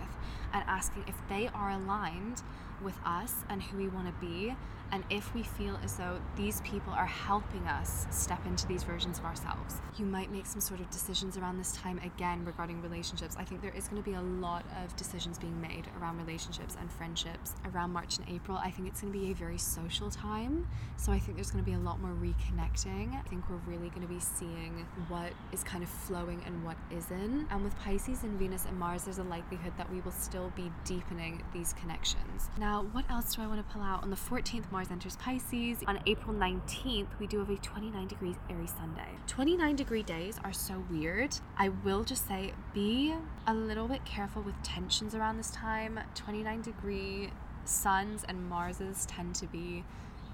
and 0.53 0.65
asking 0.67 1.05
if 1.07 1.15
they 1.29 1.49
are 1.55 1.71
aligned 1.71 2.43
with 2.83 2.99
us 3.05 3.35
and 3.49 3.63
who 3.63 3.79
we 3.79 3.89
want 3.89 4.07
to 4.07 4.27
be 4.27 4.55
and 4.93 5.05
if 5.11 5.35
we 5.35 5.43
feel 5.43 5.79
as 5.83 5.97
though 5.97 6.21
these 6.37 6.61
people 6.63 6.93
are 6.93 7.07
helping 7.07 7.67
us 7.67 8.07
step 8.11 8.45
into 8.47 8.67
these 8.67 8.83
versions 8.83 9.19
of 9.19 9.25
ourselves. 9.25 9.81
You 9.97 10.07
might 10.07 10.31
make 10.31 10.47
some 10.47 10.61
sort 10.61 10.81
of 10.81 10.91
decisions 10.91 11.37
around 11.37 11.59
this 11.59 11.73
time 11.73 11.99
again 12.05 12.45
regarding 12.45 12.83
relationships. 12.83 13.37
I 13.39 13.45
think 13.45 13.63
there 13.63 13.75
is 13.75 13.89
going 13.89 14.03
to 14.03 14.09
be 14.09 14.17
a 14.17 14.21
lot 14.21 14.65
of 14.83 14.95
decisions 14.97 15.39
being 15.39 15.61
made 15.61 15.87
around 16.01 16.19
relationships 16.19 16.77
and 16.79 16.91
friendships 16.91 17.55
around 17.73 17.93
March 17.93 18.19
and 18.19 18.29
April. 18.29 18.57
I 18.59 18.71
think 18.71 18.89
it's 18.89 19.01
going 19.01 19.13
to 19.13 19.19
be 19.19 19.31
a 19.31 19.35
very 19.35 19.59
social 19.59 20.11
time. 20.11 20.67
So 20.97 21.13
I 21.13 21.19
think 21.19 21.37
there's 21.37 21.51
going 21.51 21.65
to 21.65 21.71
be 21.71 21.77
a 21.77 21.81
lot 21.81 22.01
more 22.01 22.13
reconnecting. 22.13 23.15
I 23.15 23.23
think 23.29 23.45
we're 23.49 23.57
really 23.67 23.89
going 23.91 24.03
to 24.03 24.13
be 24.13 24.21
seeing 24.21 24.87
what 25.09 25.33
is 25.53 25.63
kind 25.65 25.83
of 25.83 25.89
flowing 25.89 26.43
and 26.47 26.65
what 26.65 26.77
isn't. 26.91 27.47
And 27.51 27.65
with 27.65 27.79
Pisces 27.81 28.23
and 28.23 28.39
Venus 28.39 28.65
and 28.67 28.79
Mars, 28.79 29.05
there's 29.05 29.19
a 29.19 29.25
likelihood 29.25 29.73
that 29.77 29.91
we 29.93 30.01
will 30.01 30.13
still 30.13 30.53
be 30.57 30.71
deepening 30.85 31.43
these 31.53 31.73
connections. 31.75 32.51
Now, 32.59 32.87
what 32.93 33.05
else 33.11 33.35
do 33.35 33.43
I 33.43 33.47
want 33.47 33.67
to 33.67 33.73
pull 33.73 33.83
out? 33.83 34.03
On 34.03 34.11
the 34.11 34.17
14th, 34.17 34.71
Mars 34.75 34.91
enters 34.91 35.15
Pisces. 35.15 35.85
On 35.87 36.01
April 36.05 36.35
19th, 36.35 37.07
we 37.21 37.29
do 37.29 37.39
have 37.39 37.49
a 37.49 37.55
29 37.59 38.09
degrees 38.09 38.35
Aries 38.51 38.75
Sunday. 38.77 39.07
29 39.29 39.77
degree 39.77 40.03
days 40.03 40.41
are 40.43 40.53
so 40.53 40.83
weird. 40.91 41.39
I 41.57 41.69
will 41.69 42.03
just 42.03 42.27
say 42.27 42.55
be 42.73 43.15
a 43.47 43.55
little 43.55 43.87
bit 43.87 44.05
careful 44.05 44.43
with 44.43 44.61
tensions 44.65 45.15
around 45.15 45.37
this 45.37 45.53
time. 45.53 46.01
29 46.17 46.63
degree 46.63 47.31
suns 47.65 48.25
and 48.29 48.49
Marses 48.49 49.07
tend 49.07 49.37
to 49.37 49.47
be 49.47 49.85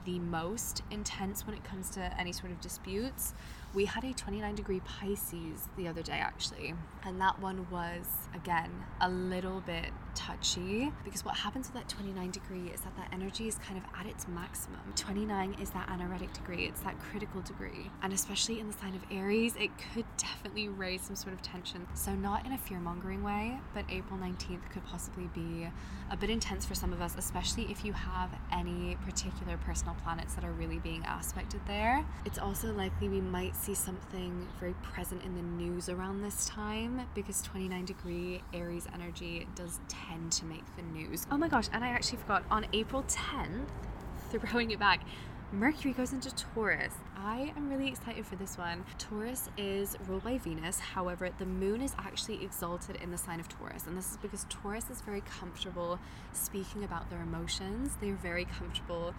the 0.07 0.19
most 0.19 0.85
intense 0.91 1.47
when 1.47 1.55
it 1.55 1.63
comes 1.63 1.91
to 1.91 2.19
any 2.19 2.33
sort 2.33 2.51
of 2.51 2.63
disputes. 2.63 3.35
We 3.73 3.85
had 3.85 4.03
a 4.03 4.13
29 4.13 4.57
degree 4.57 4.81
Pisces 4.81 5.69
the 5.77 5.87
other 5.87 6.03
day 6.03 6.19
actually, 6.19 6.75
and 7.05 7.21
that 7.21 7.41
one 7.41 7.69
was 7.71 8.07
again 8.35 8.71
a 9.01 9.09
little 9.09 9.61
bit 9.61 9.91
touchy 10.17 10.93
because 11.05 11.25
what 11.25 11.37
happens 11.37 11.69
with 11.69 11.75
that 11.75 11.89
29 11.89 12.33
degree 12.33 12.71
is 12.75 12.81
that 12.81 12.97
that 12.97 13.09
energy 13.13 13.47
is 13.47 13.55
kind 13.59 13.79
of 13.79 13.85
at 13.99 14.07
its 14.07 14.27
maximum. 14.27 14.81
29 14.97 15.57
is 15.61 15.71
that 15.71 15.89
anaretic 15.89 16.33
degree, 16.33 16.67
it's 16.67 16.81
that 16.81 16.99
critical 16.99 17.41
degree, 17.43 17.89
and 18.03 18.13
especially 18.13 18.59
in 18.59 18.67
the 18.67 18.73
sign 18.73 18.95
of 18.97 19.03
Aries, 19.09 19.55
it 19.57 19.71
could 19.95 20.05
definitely 20.17 20.69
raise 20.69 21.03
some 21.03 21.15
sort 21.15 21.33
of 21.33 21.41
tension. 21.41 21.87
So, 21.95 22.13
not 22.13 22.45
in 22.45 22.53
a 22.53 22.59
fear 22.59 22.81
mongering 22.81 23.23
way, 23.23 23.61
but 23.73 23.85
April 23.89 24.19
19th 24.19 24.69
could 24.73 24.85
possibly 24.85 25.29
be 25.33 25.69
a 26.11 26.17
bit 26.17 26.29
intense 26.29 26.65
for 26.65 26.75
some 26.75 26.93
of 26.93 27.01
us, 27.01 27.15
especially 27.17 27.71
if 27.71 27.85
you 27.85 27.93
have 27.93 28.31
any 28.53 28.97
particular 29.07 29.57
personal 29.59 29.95
planets 30.03 30.35
that 30.35 30.45
are 30.45 30.53
really 30.53 30.79
being 30.79 31.05
aspected 31.05 31.61
there. 31.69 32.05
It's 32.25 32.39
also 32.39 32.73
likely 32.73 33.09
we 33.09 33.21
might 33.21 33.55
see 33.61 33.75
something 33.75 34.49
very 34.59 34.75
present 34.83 35.23
in 35.23 35.35
the 35.35 35.43
news 35.43 35.91
around 35.91 36.23
this 36.23 36.47
time 36.47 37.07
because 37.15 37.43
29 37.43 37.85
degree 37.85 38.43
Aries 38.55 38.87
energy 38.95 39.47
does 39.55 39.81
tend 39.89 40.33
to 40.33 40.47
make 40.47 40.65
the 40.77 40.83
news. 40.83 41.27
Oh 41.31 41.37
my 41.37 41.49
gosh, 41.49 41.69
and 41.73 41.85
I 41.85 41.89
actually 41.89 42.19
forgot 42.19 42.43
on 42.51 42.67
April 42.73 43.05
10th, 43.05 43.67
throwing 44.31 44.71
it 44.71 44.79
back, 44.79 45.03
Mercury 45.53 45.93
goes 45.93 46.13
into 46.13 46.35
Taurus. 46.35 46.95
I 47.17 47.53
am 47.57 47.69
really 47.69 47.89
excited 47.89 48.25
for 48.25 48.37
this 48.37 48.57
one. 48.57 48.85
Taurus 48.99 49.51
is 49.59 49.97
ruled 50.07 50.25
by 50.25 50.39
Venus, 50.39 50.79
however, 50.79 51.29
the 51.39 51.45
moon 51.45 51.83
is 51.83 51.95
actually 51.99 52.43
exalted 52.43 52.97
in 53.03 53.11
the 53.11 53.19
sign 53.19 53.41
of 53.41 53.49
Taurus, 53.49 53.87
and 53.87 53.99
this 53.99 54.13
is 54.13 54.17
because 54.19 54.47
Taurus 54.49 54.89
is 54.91 55.01
very 55.03 55.23
comfortable 55.23 55.99
speaking 56.33 56.85
about 56.85 57.11
their 57.11 57.21
emotions. 57.21 57.97
They're 58.01 58.15
very 58.15 58.47
comfortable 58.47 59.13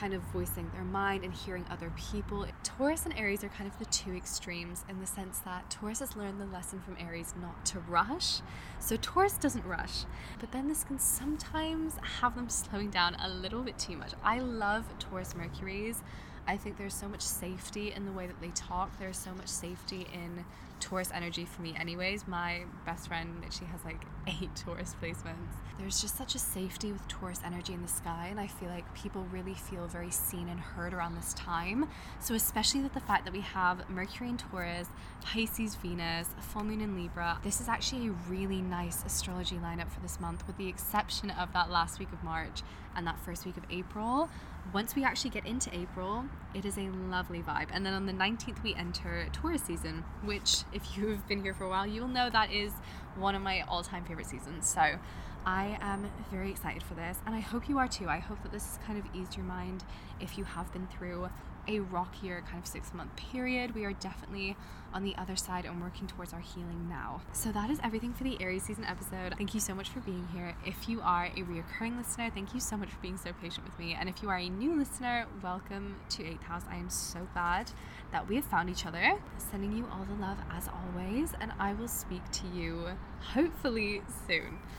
kind 0.00 0.12
of 0.14 0.22
voicing 0.32 0.70
their 0.72 0.84
mind 0.84 1.24
and 1.24 1.32
hearing 1.32 1.64
other 1.70 1.92
people. 1.96 2.46
Taurus 2.62 3.04
and 3.04 3.16
Aries 3.16 3.42
are 3.42 3.48
kind 3.48 3.70
of 3.70 3.78
the 3.78 3.84
two 3.86 4.14
extremes 4.14 4.84
in 4.88 5.00
the 5.00 5.06
sense 5.06 5.38
that 5.40 5.70
Taurus 5.70 6.00
has 6.00 6.16
learned 6.16 6.40
the 6.40 6.46
lesson 6.46 6.80
from 6.80 6.96
Aries 7.00 7.34
not 7.40 7.64
to 7.66 7.80
rush. 7.80 8.40
So 8.78 8.96
Taurus 8.96 9.38
doesn't 9.38 9.64
rush, 9.64 10.04
but 10.38 10.52
then 10.52 10.68
this 10.68 10.84
can 10.84 10.98
sometimes 10.98 11.94
have 12.20 12.34
them 12.34 12.48
slowing 12.48 12.90
down 12.90 13.16
a 13.16 13.28
little 13.28 13.62
bit 13.62 13.78
too 13.78 13.96
much. 13.96 14.12
I 14.22 14.38
love 14.40 14.84
Taurus 14.98 15.34
Mercuries. 15.34 16.02
I 16.46 16.56
think 16.56 16.76
there's 16.78 16.94
so 16.94 17.08
much 17.08 17.22
safety 17.22 17.92
in 17.92 18.04
the 18.04 18.12
way 18.12 18.26
that 18.26 18.40
they 18.40 18.50
talk. 18.50 18.96
There's 18.98 19.18
so 19.18 19.32
much 19.32 19.48
safety 19.48 20.06
in 20.12 20.44
Taurus 20.80 21.10
energy 21.12 21.44
for 21.44 21.62
me, 21.62 21.74
anyways. 21.78 22.26
My 22.26 22.64
best 22.84 23.08
friend, 23.08 23.44
she 23.50 23.64
has 23.66 23.84
like 23.84 24.02
eight 24.26 24.54
Taurus 24.54 24.94
placements. 25.02 25.54
There's 25.78 26.00
just 26.00 26.16
such 26.16 26.34
a 26.34 26.38
safety 26.38 26.92
with 26.92 27.06
Taurus 27.06 27.40
energy 27.44 27.74
in 27.74 27.82
the 27.82 27.88
sky, 27.88 28.28
and 28.30 28.40
I 28.40 28.46
feel 28.46 28.68
like 28.68 28.92
people 28.94 29.26
really 29.30 29.54
feel 29.54 29.86
very 29.86 30.10
seen 30.10 30.48
and 30.48 30.58
heard 30.58 30.94
around 30.94 31.16
this 31.16 31.34
time. 31.34 31.88
So, 32.18 32.34
especially 32.34 32.80
with 32.82 32.94
the 32.94 33.00
fact 33.00 33.24
that 33.24 33.32
we 33.32 33.40
have 33.40 33.88
Mercury 33.90 34.30
in 34.30 34.38
Taurus, 34.38 34.88
Pisces, 35.22 35.74
Venus, 35.74 36.28
full 36.40 36.64
moon 36.64 36.80
in 36.80 36.96
Libra, 36.96 37.38
this 37.42 37.60
is 37.60 37.68
actually 37.68 38.08
a 38.08 38.12
really 38.28 38.62
nice 38.62 39.04
astrology 39.04 39.56
lineup 39.56 39.90
for 39.90 40.00
this 40.00 40.18
month, 40.18 40.46
with 40.46 40.56
the 40.56 40.68
exception 40.68 41.30
of 41.30 41.52
that 41.52 41.70
last 41.70 41.98
week 41.98 42.12
of 42.12 42.22
March 42.24 42.62
and 42.94 43.06
that 43.06 43.18
first 43.18 43.44
week 43.44 43.56
of 43.56 43.64
April. 43.70 44.30
Once 44.72 44.96
we 44.96 45.04
actually 45.04 45.30
get 45.30 45.46
into 45.46 45.74
April, 45.74 46.24
it 46.54 46.64
is 46.64 46.76
a 46.76 46.88
lovely 47.08 47.40
vibe. 47.40 47.68
And 47.72 47.86
then 47.86 47.94
on 47.94 48.06
the 48.06 48.12
19th, 48.12 48.62
we 48.62 48.74
enter 48.74 49.26
Taurus 49.32 49.62
season, 49.62 50.04
which, 50.24 50.64
if 50.72 50.96
you've 50.96 51.26
been 51.28 51.42
here 51.42 51.54
for 51.54 51.64
a 51.64 51.68
while, 51.68 51.86
you'll 51.86 52.08
know 52.08 52.28
that 52.30 52.52
is 52.52 52.72
one 53.16 53.34
of 53.34 53.42
my 53.42 53.62
all 53.62 53.82
time 53.82 54.04
favorite 54.04 54.26
seasons. 54.26 54.68
So 54.68 54.98
I 55.46 55.78
am 55.80 56.10
very 56.30 56.50
excited 56.50 56.82
for 56.82 56.94
this, 56.94 57.18
and 57.24 57.34
I 57.34 57.40
hope 57.40 57.68
you 57.68 57.78
are 57.78 57.86
too. 57.86 58.08
I 58.08 58.18
hope 58.18 58.42
that 58.42 58.50
this 58.50 58.66
has 58.66 58.78
kind 58.84 58.98
of 58.98 59.04
eased 59.14 59.36
your 59.36 59.46
mind 59.46 59.84
if 60.20 60.36
you 60.36 60.44
have 60.44 60.72
been 60.72 60.88
through 60.88 61.28
a 61.68 61.80
rockier 61.80 62.42
kind 62.48 62.58
of 62.58 62.66
six 62.66 62.92
month 62.94 63.14
period. 63.16 63.74
We 63.74 63.84
are 63.84 63.92
definitely 63.92 64.56
on 64.92 65.02
the 65.02 65.14
other 65.16 65.36
side 65.36 65.64
and 65.64 65.80
working 65.80 66.06
towards 66.06 66.32
our 66.32 66.40
healing 66.40 66.88
now. 66.88 67.20
So 67.32 67.52
that 67.52 67.68
is 67.70 67.78
everything 67.82 68.14
for 68.14 68.24
the 68.24 68.40
Aries 68.40 68.62
season 68.62 68.84
episode. 68.84 69.34
Thank 69.36 69.52
you 69.52 69.60
so 69.60 69.74
much 69.74 69.90
for 69.90 70.00
being 70.00 70.26
here. 70.32 70.54
If 70.64 70.88
you 70.88 71.00
are 71.02 71.26
a 71.26 71.42
reoccurring 71.42 71.98
listener, 71.98 72.30
thank 72.30 72.54
you 72.54 72.60
so 72.60 72.76
much 72.76 72.88
for 72.88 72.98
being 73.02 73.18
so 73.18 73.32
patient 73.40 73.66
with 73.66 73.78
me. 73.78 73.96
And 73.98 74.08
if 74.08 74.22
you 74.22 74.30
are 74.30 74.38
a 74.38 74.48
new 74.48 74.76
listener, 74.76 75.26
welcome 75.42 75.96
to 76.10 76.22
8th 76.22 76.42
House. 76.44 76.62
I 76.70 76.76
am 76.76 76.88
so 76.88 77.28
glad 77.34 77.70
that 78.12 78.28
we 78.28 78.36
have 78.36 78.44
found 78.46 78.70
each 78.70 78.86
other. 78.86 79.20
Sending 79.36 79.76
you 79.76 79.86
all 79.92 80.04
the 80.04 80.14
love 80.14 80.38
as 80.50 80.68
always, 80.68 81.32
and 81.40 81.52
I 81.58 81.74
will 81.74 81.88
speak 81.88 82.22
to 82.30 82.46
you 82.48 82.86
hopefully 83.34 84.02
soon. 84.26 84.58